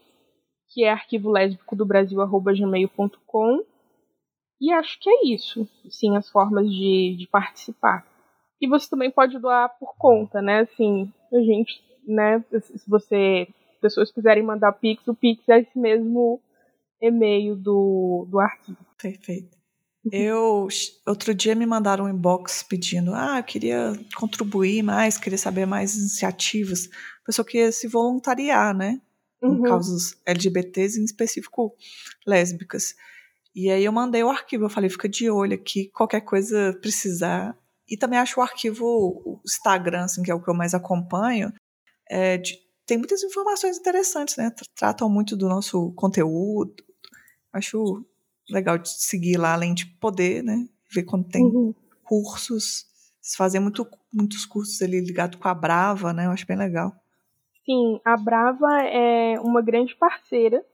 que 0.72 0.84
é 0.84 0.90
arquivo 0.90 1.30
lésbico 1.30 1.76
do 1.76 1.86
Brasil, 1.86 2.20
arroba 2.20 2.52
gmail.com 2.52 3.62
e 4.60 4.72
acho 4.72 4.98
que 5.00 5.10
é 5.10 5.26
isso, 5.26 5.68
sim, 5.90 6.16
as 6.16 6.30
formas 6.30 6.68
de, 6.68 7.16
de 7.18 7.26
participar. 7.26 8.06
E 8.60 8.66
você 8.66 8.88
também 8.88 9.10
pode 9.10 9.38
doar 9.38 9.76
por 9.78 9.94
conta, 9.96 10.40
né? 10.40 10.60
Assim, 10.60 11.12
a 11.32 11.38
gente, 11.40 11.82
né? 12.06 12.44
Se 12.60 12.88
você, 12.88 13.48
pessoas 13.80 14.12
quiserem 14.12 14.42
mandar 14.42 14.72
Pix, 14.72 15.06
o 15.08 15.14
Pix 15.14 15.48
é 15.48 15.60
esse 15.60 15.78
mesmo 15.78 16.40
e-mail 17.00 17.56
do, 17.56 18.26
do 18.28 18.38
arquivo. 18.38 18.78
Perfeito. 19.00 19.56
Eu, 20.12 20.68
outro 21.04 21.34
dia 21.34 21.54
me 21.54 21.66
mandaram 21.66 22.04
um 22.04 22.08
inbox 22.08 22.62
pedindo, 22.62 23.12
ah, 23.12 23.38
eu 23.38 23.44
queria 23.44 23.92
contribuir 24.14 24.82
mais, 24.82 25.18
queria 25.18 25.38
saber 25.38 25.66
mais 25.66 25.96
iniciativas. 25.96 26.88
A 27.22 27.26
pessoa 27.26 27.44
queria 27.44 27.72
se 27.72 27.88
voluntariar, 27.88 28.74
né? 28.74 29.00
Em 29.42 29.48
uhum. 29.48 29.62
causas 29.62 30.16
LGBTs, 30.24 31.00
em 31.00 31.04
específico 31.04 31.74
lésbicas. 32.24 32.94
E 33.54 33.68
aí 33.70 33.84
eu 33.84 33.92
mandei 33.92 34.22
o 34.22 34.30
arquivo, 34.30 34.64
eu 34.64 34.70
falei, 34.70 34.88
fica 34.88 35.08
de 35.08 35.28
olho 35.28 35.54
aqui, 35.54 35.90
qualquer 35.92 36.20
coisa 36.20 36.78
precisar. 36.80 37.56
E 37.88 37.96
também 37.96 38.18
acho 38.18 38.38
o 38.38 38.42
arquivo, 38.42 38.84
o 38.84 39.40
Instagram, 39.44 40.04
assim, 40.04 40.22
que 40.22 40.30
é 40.30 40.34
o 40.34 40.42
que 40.42 40.48
eu 40.48 40.54
mais 40.54 40.74
acompanho, 40.74 41.52
é 42.10 42.38
de, 42.38 42.58
tem 42.86 42.98
muitas 42.98 43.22
informações 43.22 43.78
interessantes, 43.78 44.36
né? 44.36 44.50
Tratam 44.74 45.08
muito 45.08 45.36
do 45.36 45.48
nosso 45.48 45.92
conteúdo. 45.92 46.74
Acho 47.52 48.04
legal 48.48 48.78
de 48.78 48.88
seguir 48.88 49.36
lá, 49.36 49.54
além 49.54 49.74
de 49.74 49.86
poder, 49.86 50.42
né? 50.42 50.68
Ver 50.92 51.02
quando 51.02 51.28
tem 51.28 51.44
uhum. 51.44 51.74
cursos. 52.04 52.86
Eles 53.20 53.34
fazem 53.36 53.60
muito, 53.60 53.86
muitos 54.12 54.46
cursos 54.46 54.80
ali 54.82 55.00
ligados 55.00 55.38
com 55.38 55.48
a 55.48 55.54
Brava, 55.54 56.12
né? 56.12 56.26
Eu 56.26 56.30
acho 56.30 56.46
bem 56.46 56.56
legal. 56.56 56.92
Sim, 57.64 58.00
a 58.04 58.16
Brava 58.16 58.82
é 58.84 59.40
uma 59.40 59.60
grande 59.60 59.96
parceira 59.96 60.64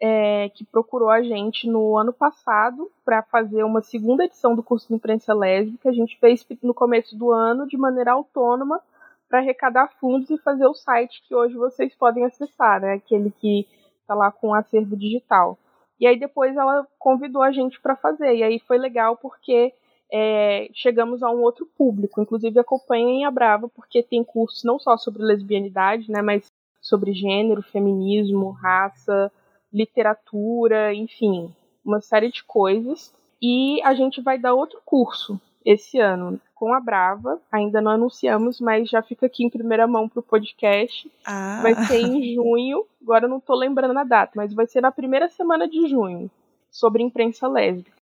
é, 0.00 0.50
que 0.50 0.64
procurou 0.64 1.08
a 1.08 1.22
gente 1.22 1.66
no 1.66 1.96
ano 1.96 2.12
passado 2.12 2.90
para 3.02 3.22
fazer 3.22 3.64
uma 3.64 3.80
segunda 3.80 4.24
edição 4.24 4.54
do 4.54 4.62
curso 4.62 4.88
de 4.88 4.94
imprensa 4.94 5.32
lésbica. 5.32 5.88
A 5.88 5.92
gente 5.92 6.18
fez 6.18 6.46
no 6.62 6.74
começo 6.74 7.16
do 7.16 7.32
ano 7.32 7.66
de 7.66 7.78
maneira 7.78 8.12
autônoma 8.12 8.80
para 9.28 9.40
arrecadar 9.40 9.88
fundos 10.00 10.30
e 10.30 10.38
fazer 10.38 10.66
o 10.66 10.74
site 10.74 11.22
que 11.26 11.34
hoje 11.34 11.54
vocês 11.54 11.94
podem 11.94 12.24
acessar, 12.24 12.80
né? 12.80 12.94
Aquele 12.94 13.30
que 13.30 13.66
está 14.00 14.14
lá 14.14 14.30
com 14.30 14.48
o 14.48 14.54
acervo 14.54 14.96
digital. 14.96 15.58
E 15.98 16.06
aí 16.06 16.18
depois 16.18 16.56
ela 16.56 16.86
convidou 16.98 17.42
a 17.42 17.50
gente 17.50 17.80
para 17.80 17.96
fazer. 17.96 18.36
E 18.36 18.42
aí 18.42 18.58
foi 18.60 18.78
legal 18.78 19.16
porque 19.16 19.72
é, 20.12 20.68
chegamos 20.74 21.22
a 21.22 21.30
um 21.30 21.42
outro 21.42 21.66
público. 21.76 22.20
Inclusive 22.20 22.58
acompanhem 22.58 23.24
a 23.24 23.30
Brava 23.30 23.68
porque 23.68 24.02
tem 24.02 24.22
cursos 24.22 24.62
não 24.62 24.78
só 24.78 24.96
sobre 24.96 25.22
lesbianidade, 25.22 26.10
né? 26.10 26.22
Mas 26.22 26.46
sobre 26.80 27.12
gênero, 27.12 27.62
feminismo, 27.62 28.50
raça, 28.50 29.32
literatura, 29.72 30.94
enfim, 30.94 31.52
uma 31.84 32.00
série 32.00 32.30
de 32.30 32.44
coisas. 32.44 33.12
E 33.42 33.82
a 33.82 33.94
gente 33.94 34.20
vai 34.20 34.38
dar 34.38 34.54
outro 34.54 34.80
curso 34.84 35.40
esse 35.64 35.98
ano 35.98 36.40
com 36.56 36.72
a 36.74 36.80
Brava. 36.80 37.40
Ainda 37.52 37.80
não 37.80 37.92
anunciamos, 37.92 38.60
mas 38.60 38.88
já 38.88 39.02
fica 39.02 39.26
aqui 39.26 39.44
em 39.44 39.50
primeira 39.50 39.86
mão 39.86 40.08
para 40.08 40.20
o 40.20 40.22
podcast. 40.22 41.08
Ah. 41.24 41.60
Vai 41.62 41.74
ser 41.86 42.00
em 42.00 42.34
junho. 42.34 42.84
Agora 43.00 43.26
eu 43.26 43.28
não 43.28 43.38
estou 43.38 43.54
lembrando 43.54 43.96
a 43.96 44.02
data, 44.02 44.32
mas 44.34 44.52
vai 44.52 44.66
ser 44.66 44.80
na 44.80 44.90
primeira 44.90 45.28
semana 45.28 45.68
de 45.68 45.86
junho 45.86 46.28
sobre 46.70 47.02
imprensa 47.02 47.46
lésbica. 47.46 47.94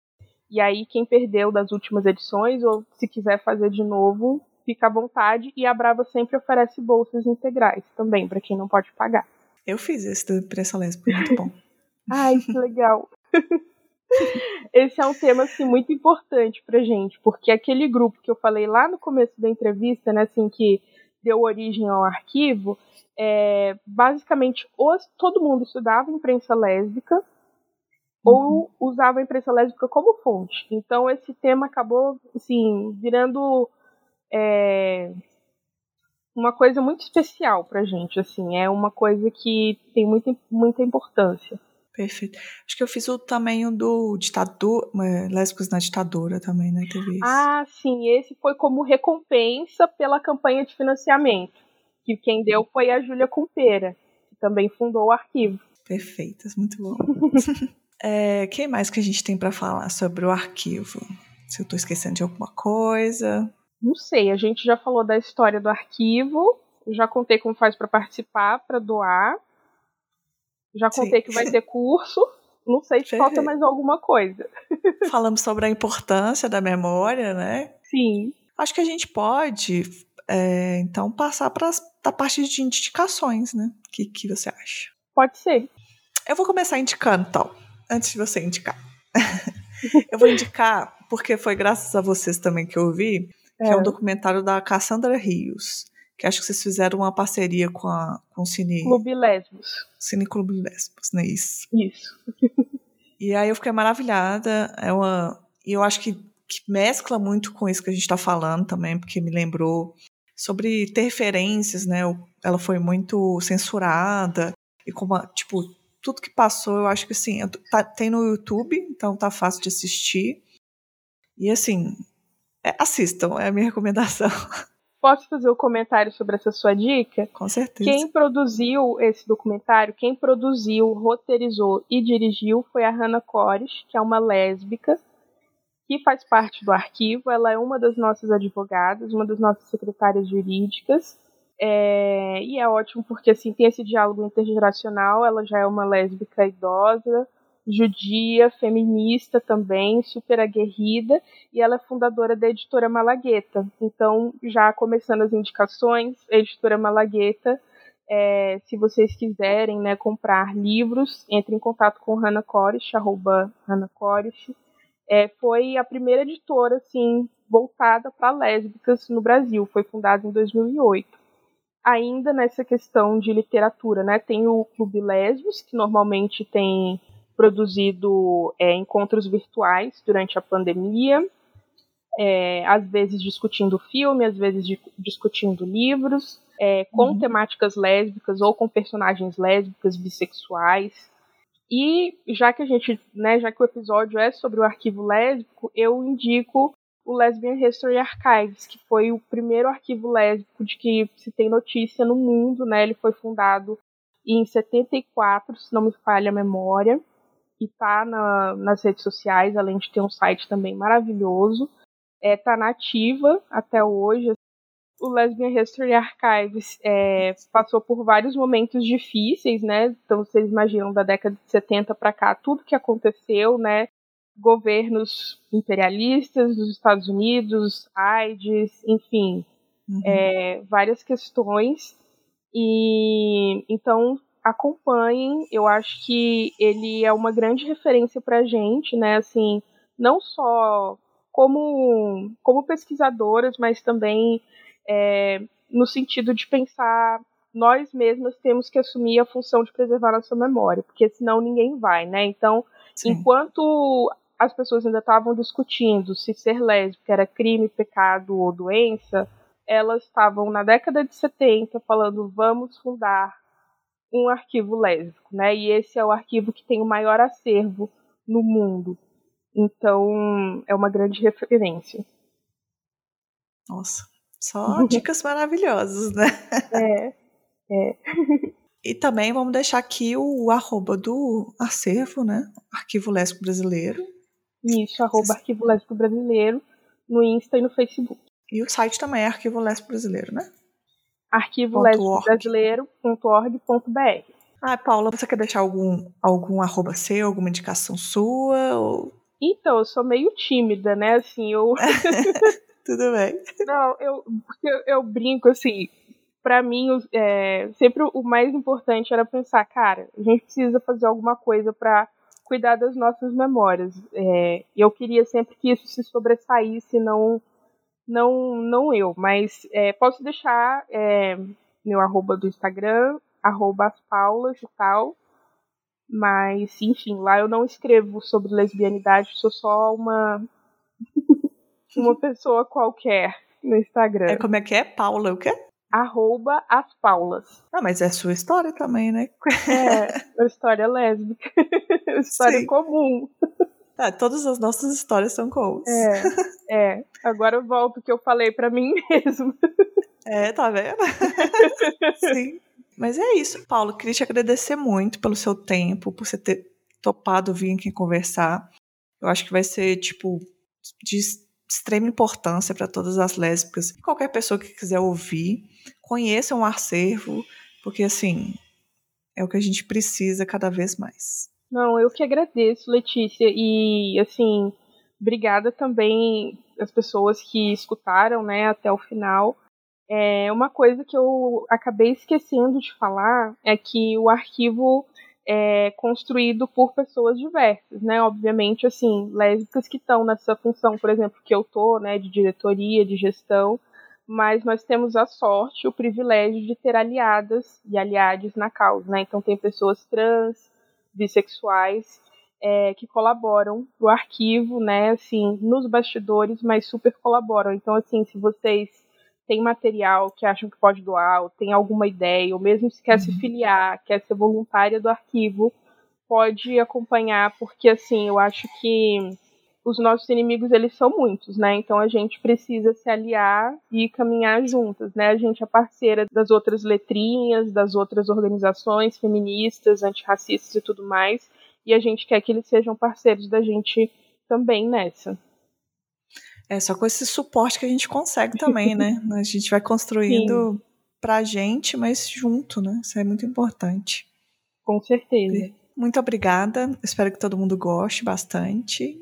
E 0.49 0.61
aí, 0.61 0.85
quem 0.85 1.03
perdeu 1.03 1.51
das 1.51 1.71
últimas 1.71 2.05
edições, 2.05 2.63
ou 2.63 2.85
se 2.97 3.07
quiser 3.07 3.43
fazer 3.43 3.71
de 3.71 3.83
novo, 3.83 4.39
fica 4.63 4.85
à 4.85 4.89
vontade. 4.89 5.51
E 5.57 5.65
a 5.65 5.73
Brava 5.73 6.05
sempre 6.05 6.37
oferece 6.37 6.79
bolsas 6.79 7.25
integrais 7.25 7.83
também, 7.97 8.27
para 8.27 8.39
quem 8.39 8.55
não 8.55 8.67
pode 8.67 8.91
pagar. 8.93 9.27
Eu 9.65 9.79
fiz 9.79 10.05
esse 10.05 10.27
do 10.27 10.45
imprensa 10.45 10.77
lésbica, 10.77 11.11
muito 11.11 11.35
bom. 11.35 11.49
Ai, 12.11 12.37
que 12.37 12.51
legal. 12.53 13.09
Esse 14.73 15.01
é 15.01 15.05
um 15.05 15.13
tema 15.13 15.43
assim 15.43 15.65
muito 15.65 15.91
importante 15.91 16.63
pra 16.65 16.83
gente, 16.83 17.19
porque 17.21 17.51
aquele 17.51 17.87
grupo 17.87 18.21
que 18.21 18.31
eu 18.31 18.35
falei 18.35 18.65
lá 18.65 18.87
no 18.87 18.97
começo 18.97 19.33
da 19.39 19.49
entrevista, 19.49 20.11
né, 20.11 20.23
assim 20.23 20.49
que 20.49 20.81
deu 21.23 21.41
origem 21.41 21.87
ao 21.87 22.03
arquivo, 22.03 22.77
é, 23.17 23.77
basicamente 23.85 24.67
os, 24.77 25.07
todo 25.17 25.41
mundo 25.41 25.63
estudava 25.63 26.11
imprensa 26.11 26.55
lésbica 26.55 27.15
uhum. 27.15 27.21
ou 28.23 28.71
usava 28.79 29.19
a 29.19 29.21
imprensa 29.21 29.51
lésbica 29.51 29.87
como 29.87 30.15
fonte. 30.15 30.65
Então 30.71 31.09
esse 31.09 31.33
tema 31.33 31.67
acabou 31.67 32.19
assim 32.35 32.91
virando 32.99 33.69
é, 34.33 35.13
uma 36.35 36.51
coisa 36.51 36.81
muito 36.81 37.01
especial 37.01 37.63
pra 37.63 37.85
gente, 37.85 38.19
assim, 38.19 38.57
é 38.57 38.69
uma 38.69 38.89
coisa 38.89 39.29
que 39.29 39.79
tem 39.93 40.05
muita, 40.05 40.35
muita 40.49 40.81
importância. 40.81 41.59
Perfeito. 41.95 42.39
Acho 42.65 42.75
que 42.75 42.81
eu 42.81 42.87
fiz 42.87 43.07
o 43.07 43.19
também 43.19 43.67
o 43.67 43.71
do 43.71 44.17
ditador, 44.17 44.89
é, 44.95 45.27
Lésbicos 45.29 45.69
na 45.69 45.77
Ditadura 45.77 46.39
também, 46.39 46.71
né? 46.71 46.81
Teve 46.91 47.11
isso. 47.11 47.23
Ah, 47.23 47.63
sim. 47.81 48.09
Esse 48.09 48.35
foi 48.41 48.55
como 48.55 48.81
recompensa 48.81 49.87
pela 49.87 50.19
campanha 50.19 50.65
de 50.65 50.75
financiamento. 50.75 51.53
Que 52.03 52.17
quem 52.17 52.43
deu 52.43 52.67
foi 52.73 52.89
a 52.89 52.99
Júlia 52.99 53.27
Cumpeira, 53.27 53.95
que 54.29 54.35
também 54.37 54.69
fundou 54.69 55.05
o 55.05 55.11
arquivo. 55.11 55.59
Perfeitas, 55.87 56.55
muito 56.55 56.77
bom. 56.77 56.95
é, 58.03 58.47
quem 58.47 58.67
mais 58.67 58.89
que 58.89 58.99
a 58.99 59.03
gente 59.03 59.23
tem 59.23 59.37
para 59.37 59.51
falar 59.51 59.89
sobre 59.89 60.25
o 60.25 60.31
arquivo? 60.31 60.99
Se 61.47 61.61
eu 61.61 61.63
estou 61.63 61.77
esquecendo 61.77 62.15
de 62.15 62.23
alguma 62.23 62.51
coisa. 62.55 63.53
Não 63.79 63.93
sei, 63.93 64.31
a 64.31 64.35
gente 64.35 64.63
já 64.63 64.75
falou 64.77 65.03
da 65.05 65.17
história 65.17 65.61
do 65.61 65.69
arquivo, 65.69 66.57
já 66.87 67.07
contei 67.07 67.37
como 67.37 67.53
faz 67.53 67.75
para 67.75 67.87
participar, 67.87 68.59
para 68.59 68.79
doar. 68.79 69.37
Já 70.75 70.89
contei 70.89 71.21
Sim. 71.21 71.27
que 71.27 71.33
vai 71.33 71.49
ter 71.49 71.61
curso. 71.61 72.21
Não 72.65 72.81
sei 72.81 73.03
se 73.03 73.17
falta 73.17 73.41
mais 73.41 73.61
alguma 73.61 73.99
coisa. 73.99 74.47
Falamos 75.11 75.41
sobre 75.41 75.65
a 75.65 75.69
importância 75.69 76.47
da 76.47 76.61
memória, 76.61 77.33
né? 77.33 77.73
Sim. 77.83 78.33
Acho 78.57 78.73
que 78.73 78.81
a 78.81 78.85
gente 78.85 79.07
pode, 79.07 79.83
é, 80.27 80.79
então, 80.79 81.11
passar 81.11 81.49
para 81.49 81.69
a 82.05 82.11
parte 82.11 82.47
de 82.47 82.61
indicações, 82.61 83.53
né? 83.53 83.71
O 83.87 83.91
que, 83.91 84.05
que 84.05 84.27
você 84.27 84.49
acha? 84.49 84.91
Pode 85.13 85.37
ser. 85.37 85.69
Eu 86.27 86.35
vou 86.35 86.45
começar 86.45 86.79
indicando, 86.79 87.25
então, 87.27 87.51
antes 87.91 88.11
de 88.11 88.17
você 88.17 88.39
indicar. 88.43 88.77
eu 90.09 90.17
vou 90.17 90.29
indicar, 90.29 90.97
porque 91.09 91.35
foi 91.35 91.55
graças 91.55 91.93
a 91.95 92.01
vocês 92.01 92.37
também 92.37 92.65
que 92.65 92.77
eu 92.77 92.93
vi, 92.93 93.29
que 93.57 93.67
é, 93.67 93.73
é 93.73 93.75
um 93.75 93.83
documentário 93.83 94.41
da 94.41 94.61
Cassandra 94.61 95.17
Rios 95.17 95.85
que 96.23 96.27
acho 96.27 96.39
que 96.39 96.45
vocês 96.45 96.63
fizeram 96.63 96.99
uma 96.99 97.13
parceria 97.13 97.69
com, 97.69 97.89
a, 97.89 98.17
com 98.29 98.43
o 98.43 98.45
Cine... 98.45 98.81
Clube 98.81 99.13
Lesbos. 99.13 99.67
Cine 99.99 100.25
Clube 100.25 100.53
Lesbos, 100.53 101.11
não 101.11 101.19
é 101.21 101.25
isso? 101.25 101.67
Isso. 101.73 102.17
E 103.19 103.35
aí 103.35 103.49
eu 103.49 103.55
fiquei 103.55 103.73
maravilhada. 103.73 104.73
É 104.77 104.93
uma, 104.93 105.37
e 105.65 105.73
eu 105.73 105.83
acho 105.83 105.99
que, 105.99 106.13
que 106.13 106.61
mescla 106.65 107.19
muito 107.19 107.51
com 107.51 107.67
isso 107.67 107.83
que 107.83 107.89
a 107.89 107.93
gente 107.93 108.03
está 108.03 108.15
falando 108.15 108.65
também, 108.65 108.97
porque 108.97 109.19
me 109.19 109.31
lembrou 109.31 109.93
sobre 110.33 110.89
ter 110.93 111.01
referências, 111.01 111.85
né? 111.85 112.03
Ela 112.41 112.57
foi 112.57 112.79
muito 112.79 113.41
censurada 113.41 114.53
e 114.87 114.93
como, 114.93 115.19
tipo, 115.35 115.61
tudo 116.01 116.21
que 116.21 116.29
passou, 116.29 116.77
eu 116.77 116.87
acho 116.87 117.05
que 117.05 117.11
assim, 117.11 117.41
tá, 117.69 117.83
tem 117.83 118.09
no 118.09 118.23
YouTube, 118.23 118.77
então 118.89 119.17
tá 119.17 119.29
fácil 119.29 119.61
de 119.61 119.67
assistir. 119.67 120.41
E 121.37 121.49
assim, 121.49 121.97
é, 122.63 122.73
assistam, 122.79 123.37
é 123.41 123.49
a 123.49 123.51
minha 123.51 123.65
recomendação. 123.67 124.31
Posso 125.03 125.27
fazer 125.27 125.49
um 125.49 125.55
comentário 125.55 126.13
sobre 126.13 126.37
essa 126.37 126.49
sua 126.49 126.73
dica? 126.73 127.27
Com 127.33 127.49
certeza. 127.49 127.91
Quem 127.91 128.07
produziu 128.07 129.01
esse 129.01 129.27
documentário, 129.27 129.93
quem 129.93 130.15
produziu, 130.15 130.93
roteirizou 130.93 131.83
e 131.89 132.01
dirigiu 132.01 132.65
foi 132.71 132.85
a 132.85 132.89
Hannah 132.89 133.19
Cores, 133.19 133.83
que 133.89 133.97
é 133.97 134.01
uma 134.01 134.17
lésbica 134.17 134.97
que 135.89 135.99
faz 135.99 136.23
parte 136.23 136.63
do 136.63 136.71
arquivo. 136.71 137.29
Ela 137.29 137.51
é 137.51 137.57
uma 137.57 137.77
das 137.77 137.97
nossas 137.97 138.31
advogadas, 138.31 139.11
uma 139.11 139.25
das 139.25 139.39
nossas 139.39 139.65
secretárias 139.65 140.25
jurídicas. 140.29 141.19
É, 141.59 142.41
e 142.41 142.57
é 142.57 142.65
ótimo 142.65 143.03
porque 143.03 143.31
assim 143.31 143.51
tem 143.51 143.65
esse 143.65 143.83
diálogo 143.83 144.25
intergeracional. 144.25 145.25
Ela 145.25 145.45
já 145.45 145.59
é 145.59 145.65
uma 145.65 145.83
lésbica 145.83 146.47
idosa, 146.47 147.27
judia, 147.67 148.51
feminista 148.51 149.39
também, 149.39 150.01
super 150.03 150.39
aguerrida, 150.39 151.21
e 151.53 151.61
ela 151.61 151.75
é 151.75 151.79
fundadora 151.79 152.35
da 152.35 152.49
editora 152.49 152.89
Malagueta. 152.89 153.65
Então, 153.81 154.33
já 154.43 154.71
começando 154.73 155.21
as 155.21 155.33
indicações, 155.33 156.17
a 156.31 156.35
editora 156.35 156.77
Malagueta, 156.77 157.59
é, 158.09 158.59
se 158.65 158.75
vocês 158.75 159.15
quiserem 159.15 159.79
né, 159.79 159.95
comprar 159.95 160.55
livros, 160.55 161.25
entre 161.29 161.55
em 161.55 161.59
contato 161.59 161.99
com 161.99 162.15
Hannah 162.15 162.43
Corish, 162.43 162.95
arroba 162.95 163.51
Hannah. 163.67 163.89
É, 165.09 165.27
foi 165.39 165.77
a 165.77 165.83
primeira 165.83 166.23
editora 166.23 166.77
assim, 166.77 167.29
voltada 167.49 168.11
para 168.11 168.31
lésbicas 168.31 169.07
no 169.09 169.21
Brasil, 169.21 169.65
foi 169.65 169.83
fundada 169.83 170.27
em 170.27 170.31
2008 170.31 171.23
ainda 171.83 172.31
nessa 172.31 172.63
questão 172.63 173.19
de 173.19 173.33
literatura, 173.33 174.03
né? 174.03 174.17
Tem 174.17 174.47
o 174.47 174.63
Clube 174.63 175.01
Lesbos, 175.01 175.61
que 175.61 175.75
normalmente 175.75 176.45
tem 176.45 176.99
produzido 177.35 178.53
é, 178.59 178.73
encontros 178.73 179.27
virtuais 179.27 180.01
durante 180.05 180.37
a 180.37 180.41
pandemia, 180.41 181.25
é, 182.17 182.65
às 182.65 182.87
vezes 182.87 183.21
discutindo 183.21 183.79
filme, 183.79 184.25
às 184.25 184.37
vezes 184.37 184.65
discutindo 184.97 185.65
livros, 185.65 186.39
é, 186.59 186.85
com 186.85 187.09
uhum. 187.09 187.19
temáticas 187.19 187.75
lésbicas 187.75 188.41
ou 188.41 188.53
com 188.53 188.67
personagens 188.67 189.37
lésbicas, 189.37 189.97
bissexuais. 189.97 191.11
E 191.71 192.15
já 192.27 192.53
que 192.53 192.61
a 192.61 192.65
gente, 192.65 192.99
né, 193.13 193.39
já 193.39 193.51
que 193.51 193.61
o 193.61 193.65
episódio 193.65 194.19
é 194.19 194.31
sobre 194.31 194.59
o 194.59 194.63
arquivo 194.63 195.03
lésbico, 195.05 195.71
eu 195.75 196.03
indico 196.03 196.73
o 197.05 197.17
Lesbian 197.17 197.55
History 197.55 197.97
Archives, 197.97 198.65
que 198.67 198.77
foi 198.87 199.11
o 199.11 199.19
primeiro 199.19 199.67
arquivo 199.67 200.11
lésbico 200.11 200.63
de 200.63 200.77
que 200.77 201.09
se 201.17 201.31
tem 201.31 201.49
notícia 201.49 202.05
no 202.05 202.15
mundo, 202.15 202.65
né? 202.65 202.83
Ele 202.83 202.93
foi 202.93 203.11
fundado 203.11 203.77
em 204.25 204.45
74, 204.45 205.57
se 205.57 205.73
não 205.73 205.81
me 205.81 205.91
falha 205.91 206.29
a 206.29 206.33
memória 206.33 207.01
e 207.59 207.67
tá 207.67 208.05
na, 208.05 208.55
nas 208.55 208.83
redes 208.83 209.03
sociais, 209.03 209.55
além 209.55 209.77
de 209.77 209.91
ter 209.91 210.01
um 210.01 210.09
site 210.09 210.47
também 210.47 210.75
maravilhoso. 210.75 211.69
É, 212.21 212.37
tá 212.37 212.55
nativa 212.55 213.41
até 213.49 213.83
hoje. 213.83 214.33
O 215.01 215.09
Lesbian 215.09 215.49
History 215.49 215.93
Archives 215.93 216.79
é, 216.83 217.35
passou 217.51 217.81
por 217.81 218.03
vários 218.05 218.35
momentos 218.35 218.85
difíceis, 218.85 219.61
né? 219.61 219.95
Então 220.05 220.19
vocês 220.19 220.49
imaginam 220.49 220.93
da 220.93 221.03
década 221.03 221.35
de 221.35 221.51
70 221.51 221.93
para 221.95 222.13
cá 222.13 222.33
tudo 222.35 222.63
que 222.63 222.75
aconteceu, 222.75 223.57
né? 223.57 223.87
Governos 224.37 225.41
imperialistas 225.51 226.55
dos 226.55 226.69
Estados 226.69 227.07
Unidos, 227.09 227.89
AIDS, 227.93 228.83
enfim, 228.87 229.45
uhum. 229.89 230.01
é, 230.05 230.61
várias 230.69 231.03
questões. 231.03 231.99
E 232.53 233.65
então 233.67 234.19
acompanhem. 234.43 235.47
Eu 235.51 235.67
acho 235.67 236.05
que 236.05 236.51
ele 236.59 237.05
é 237.05 237.13
uma 237.13 237.31
grande 237.31 237.65
referência 237.65 238.19
para 238.19 238.39
a 238.39 238.43
gente, 238.43 238.95
né? 238.95 239.17
Assim, 239.17 239.61
não 239.97 240.19
só 240.19 240.97
como, 241.31 242.31
como 242.43 242.63
pesquisadoras, 242.63 243.57
mas 243.57 243.81
também 243.81 244.41
é, 244.87 245.41
no 245.69 245.87
sentido 245.87 246.33
de 246.33 246.47
pensar 246.47 247.21
nós 247.53 247.93
mesmas 247.93 248.35
temos 248.37 248.69
que 248.69 248.79
assumir 248.79 249.19
a 249.19 249.25
função 249.25 249.63
de 249.63 249.71
preservar 249.71 250.11
nossa 250.11 250.35
memória, 250.35 250.81
porque 250.81 251.07
senão 251.09 251.39
ninguém 251.39 251.77
vai, 251.77 252.05
né? 252.05 252.25
Então, 252.25 252.65
Sim. 252.95 253.11
enquanto 253.11 254.11
as 254.39 254.51
pessoas 254.53 254.85
ainda 254.85 254.97
estavam 254.97 255.35
discutindo 255.35 256.15
se 256.15 256.33
ser 256.33 256.59
lésbica 256.59 257.13
era 257.13 257.27
crime, 257.27 257.69
pecado 257.69 258.37
ou 258.37 258.51
doença, 258.51 259.27
elas 259.67 260.03
estavam 260.03 260.49
na 260.49 260.63
década 260.63 261.03
de 261.03 261.13
70 261.13 261.79
falando 261.81 262.27
vamos 262.35 262.77
fundar 262.79 263.37
um 264.13 264.29
arquivo 264.29 264.75
lésbico, 264.75 265.35
né? 265.35 265.55
E 265.55 265.71
esse 265.71 265.97
é 265.97 266.05
o 266.05 266.11
arquivo 266.11 266.53
que 266.53 266.63
tem 266.63 266.81
o 266.81 266.85
maior 266.85 267.19
acervo 267.19 267.89
no 268.27 268.43
mundo. 268.43 268.97
Então, 269.55 270.63
é 270.67 270.75
uma 270.75 270.89
grande 270.89 271.21
referência. 271.21 272.05
Nossa, 273.67 274.03
só 274.39 274.83
dicas 274.87 275.23
maravilhosas, 275.23 276.13
né? 276.13 276.27
É, 276.73 277.13
é. 277.71 277.97
E 278.83 278.93
também 278.93 279.31
vamos 279.31 279.53
deixar 279.53 279.77
aqui 279.77 280.17
o 280.17 280.51
arroba 280.51 280.97
do 280.97 281.53
acervo, 281.59 282.23
né? 282.23 282.51
Arquivo 282.71 283.11
Lésbico 283.11 283.45
Brasileiro. 283.45 284.03
Isso, 284.63 285.01
arroba 285.03 285.33
Arquivo 285.33 285.65
Lésbico 285.65 285.95
Brasileiro 285.95 286.61
no 287.07 287.23
Insta 287.23 287.57
e 287.57 287.61
no 287.61 287.69
Facebook. 287.69 288.19
E 288.51 288.61
o 288.61 288.69
site 288.69 288.99
também 288.99 289.21
é 289.21 289.27
Arquivo 289.27 289.59
Lésbico 289.59 289.89
Brasileiro, 289.89 290.33
né? 290.33 290.51
arquivolesbrasileiro.org.br. 291.33 294.33
Ah, 294.61 294.77
Paula, 294.77 295.09
você 295.11 295.25
quer 295.25 295.35
deixar 295.35 295.61
algum, 295.61 296.05
algum 296.21 296.61
arroba 296.61 296.93
seu, 296.93 297.25
alguma 297.27 297.49
indicação 297.49 297.97
sua? 297.97 298.77
Ou... 298.77 299.11
Então, 299.41 299.79
eu 299.79 299.85
sou 299.85 300.03
meio 300.03 300.29
tímida, 300.35 300.95
né? 300.95 301.15
Assim, 301.15 301.51
eu. 301.51 301.73
Tudo 302.85 303.13
bem. 303.13 303.41
Não, 303.65 303.95
eu, 303.99 304.23
eu, 304.63 304.83
eu 304.85 305.01
brinco 305.03 305.49
assim. 305.49 305.89
Para 306.41 306.61
mim, 306.61 306.87
é, 307.11 307.69
sempre 307.79 308.03
o 308.13 308.21
mais 308.21 308.53
importante 308.53 309.11
era 309.13 309.25
pensar, 309.25 309.65
cara, 309.65 310.07
a 310.17 310.21
gente 310.21 310.43
precisa 310.43 310.79
fazer 310.81 311.07
alguma 311.07 311.35
coisa 311.35 311.73
para 311.73 312.07
cuidar 312.43 312.75
das 312.75 312.95
nossas 312.95 313.33
memórias. 313.33 313.95
É, 314.13 314.63
e 314.75 314.81
eu 314.81 314.91
queria 314.91 315.25
sempre 315.25 315.55
que 315.55 315.71
isso 315.71 315.87
se 315.87 316.03
sobressaísse, 316.03 316.99
não 316.99 317.41
não, 318.07 318.55
não 318.57 318.93
eu, 318.93 319.13
mas 319.17 319.67
é, 319.71 319.93
posso 319.93 320.23
deixar 320.23 320.85
é, 320.89 321.37
meu 321.85 321.99
arroba 321.99 322.37
do 322.37 322.47
Instagram, 322.47 323.19
arroba 323.41 323.87
as 323.87 323.99
paulas 324.09 324.61
e 324.61 324.67
tal. 324.77 325.15
Mas, 326.09 326.81
enfim, 326.81 327.17
lá 327.17 327.39
eu 327.39 327.47
não 327.47 327.65
escrevo 327.65 328.21
sobre 328.21 328.53
lesbianidade, 328.53 329.31
sou 329.33 329.49
só 329.49 329.95
uma 329.95 330.43
uma 331.97 332.19
pessoa 332.19 332.65
qualquer 332.65 333.35
no 333.63 333.77
Instagram. 333.77 334.27
É 334.27 334.37
como 334.37 334.55
é 334.55 334.61
que 334.61 334.75
é? 334.75 334.83
Paula 334.83 335.33
o 335.33 335.37
quê? 335.37 335.51
Arroba 335.91 336.63
as 336.67 336.91
Paulas. 336.95 337.63
Ah, 337.71 337.81
mas 337.81 338.01
é 338.01 338.09
sua 338.09 338.33
história 338.33 338.73
também, 338.73 339.11
né? 339.11 339.29
É, 339.69 340.07
uma 340.37 340.47
história 340.47 340.87
lésbica. 340.87 341.51
história 342.19 342.59
Sim. 342.59 342.65
comum. 342.65 343.29
Ah, 343.97 344.11
todas 344.11 344.45
as 344.45 344.59
nossas 344.59 344.93
histórias 344.93 345.33
são 345.33 345.49
comuns. 345.49 345.87
É, 345.87 346.23
é. 346.69 347.05
Agora 347.23 347.57
eu 347.57 347.65
volto 347.65 347.97
o 347.97 348.01
que 348.01 348.11
eu 348.11 348.17
falei 348.17 348.51
para 348.51 348.69
mim 348.69 348.93
mesmo. 349.09 349.53
É, 350.25 350.51
tá 350.51 350.69
vendo? 350.69 350.97
Sim. 352.33 352.59
Mas 352.97 353.17
é 353.17 353.33
isso, 353.33 353.65
Paulo. 353.65 353.95
Queria 353.95 354.13
te 354.13 354.23
agradecer 354.23 354.75
muito 354.75 355.19
pelo 355.19 355.35
seu 355.35 355.55
tempo, 355.55 356.11
por 356.11 356.25
você 356.25 356.37
ter 356.37 356.71
topado 357.01 357.53
vir 357.53 357.75
aqui 357.75 357.91
conversar. 357.91 358.69
Eu 359.21 359.27
acho 359.27 359.45
que 359.45 359.51
vai 359.51 359.63
ser, 359.63 359.97
tipo, 359.97 360.39
de 361.03 361.19
extrema 361.69 362.07
importância 362.07 362.73
para 362.75 362.87
todas 362.87 363.17
as 363.17 363.35
lésbicas. 363.35 363.91
Qualquer 364.03 364.29
pessoa 364.29 364.59
que 364.59 364.69
quiser 364.69 364.99
ouvir, 364.99 365.63
conheça 366.01 366.55
um 366.55 366.63
acervo, 366.63 367.43
porque, 367.83 368.03
assim, 368.03 368.53
é 369.35 369.43
o 369.43 369.47
que 369.47 369.57
a 369.57 369.61
gente 369.61 369.83
precisa 369.83 370.45
cada 370.45 370.69
vez 370.69 370.95
mais. 370.97 371.49
Não, 371.73 371.99
eu 371.99 372.07
que 372.11 372.21
agradeço, 372.21 372.91
Letícia, 372.91 373.47
e 373.49 374.19
assim, 374.19 374.71
obrigada 375.19 375.71
também 375.71 376.55
às 376.79 376.91
pessoas 376.91 377.41
que 377.41 377.73
escutaram, 377.73 378.43
né, 378.43 378.67
até 378.67 378.91
o 378.91 378.97
final. 378.97 379.57
É, 380.07 380.51
uma 380.51 380.69
coisa 380.69 381.03
que 381.03 381.17
eu 381.17 381.65
acabei 381.67 382.11
esquecendo 382.11 382.79
de 382.79 382.93
falar 382.93 383.55
é 383.63 383.75
que 383.75 384.15
o 384.19 384.29
arquivo 384.29 385.03
é 385.47 385.89
construído 385.97 386.67
por 386.67 386.93
pessoas 386.93 387.39
diversas, 387.39 388.03
né? 388.03 388.21
Obviamente, 388.21 388.85
assim, 388.85 389.31
lésbicas 389.33 389.87
que 389.87 389.97
estão 389.97 390.23
nessa 390.23 390.55
função, 390.55 390.95
por 390.95 391.09
exemplo, 391.09 391.41
que 391.43 391.55
eu 391.55 391.63
tô, 391.63 391.97
né, 391.97 392.19
de 392.19 392.29
diretoria, 392.29 393.03
de 393.03 393.15
gestão, 393.15 393.79
mas 394.27 394.63
nós 394.63 394.83
temos 394.83 395.15
a 395.15 395.25
sorte, 395.25 395.87
o 395.87 395.91
privilégio 395.91 396.61
de 396.61 396.75
ter 396.75 396.95
aliadas 396.95 397.81
e 397.89 397.97
aliados 397.97 398.53
na 398.55 398.69
causa, 398.69 399.11
né? 399.11 399.21
Então 399.21 399.41
tem 399.41 399.57
pessoas 399.57 400.05
trans, 400.05 400.71
bissexuais, 401.13 402.21
é, 402.61 402.93
que 402.93 403.05
colaboram 403.05 403.85
pro 403.97 404.07
arquivo, 404.07 404.79
né, 404.79 405.11
assim, 405.11 405.57
nos 405.61 405.85
bastidores, 405.85 406.61
mas 406.63 406.87
super 406.87 407.13
colaboram. 407.21 407.73
Então, 407.73 407.95
assim, 407.95 408.23
se 408.23 408.37
vocês 408.37 408.89
têm 409.47 409.61
material 409.61 410.31
que 410.31 410.45
acham 410.45 410.69
que 410.69 410.77
pode 410.77 411.01
doar, 411.01 411.43
ou 411.43 411.49
tem 411.49 411.73
alguma 411.73 412.07
ideia, 412.07 412.53
ou 412.55 412.61
mesmo 412.61 412.89
se 412.89 413.03
quer 413.03 413.15
uhum. 413.15 413.19
se 413.19 413.39
filiar, 413.39 414.01
quer 414.05 414.21
ser 414.21 414.33
voluntária 414.33 415.01
do 415.01 415.09
arquivo, 415.09 415.73
pode 416.27 416.79
acompanhar, 416.79 417.53
porque, 417.59 417.89
assim, 417.89 418.27
eu 418.27 418.39
acho 418.39 418.67
que 418.79 419.37
os 419.85 419.99
nossos 419.99 420.29
inimigos 420.29 420.71
eles 420.71 420.93
são 420.93 421.09
muitos, 421.09 421.57
né? 421.57 421.75
Então 421.75 421.99
a 421.99 422.07
gente 422.07 422.39
precisa 422.39 422.93
se 422.93 423.09
aliar 423.09 423.75
e 423.91 424.07
caminhar 424.07 424.65
juntas, 424.65 425.13
né? 425.13 425.27
A 425.27 425.37
gente 425.37 425.61
é 425.61 425.65
parceira 425.65 426.25
das 426.31 426.49
outras 426.49 426.83
letrinhas, 426.83 427.71
das 427.71 427.93
outras 427.93 428.29
organizações 428.29 429.17
feministas, 429.17 430.01
antirracistas 430.01 430.75
e 430.75 430.81
tudo 430.81 431.03
mais, 431.03 431.49
e 431.85 431.93
a 431.93 431.99
gente 431.99 432.25
quer 432.25 432.39
que 432.41 432.51
eles 432.51 432.65
sejam 432.65 432.95
parceiros 432.95 433.49
da 433.49 433.61
gente 433.61 434.09
também 434.47 434.87
nessa. 434.87 435.37
É 436.69 436.79
só 436.79 436.95
com 436.95 437.05
esse 437.05 437.25
suporte 437.25 437.77
que 437.77 437.85
a 437.85 437.89
gente 437.89 438.07
consegue 438.07 438.57
também, 438.57 438.95
né? 438.95 439.21
A 439.33 439.43
gente 439.43 439.69
vai 439.69 439.81
construindo 439.81 440.73
Sim. 440.73 440.81
pra 441.19 441.43
gente, 441.43 441.97
mas 441.97 442.29
junto, 442.29 442.81
né? 442.81 443.01
Isso 443.03 443.19
é 443.19 443.23
muito 443.23 443.45
importante. 443.45 444.25
Com 444.81 445.01
certeza. 445.01 445.73
Muito 445.95 446.19
obrigada. 446.19 446.97
Espero 447.03 447.31
que 447.31 447.37
todo 447.37 447.57
mundo 447.57 447.77
goste 447.77 448.23
bastante 448.23 449.21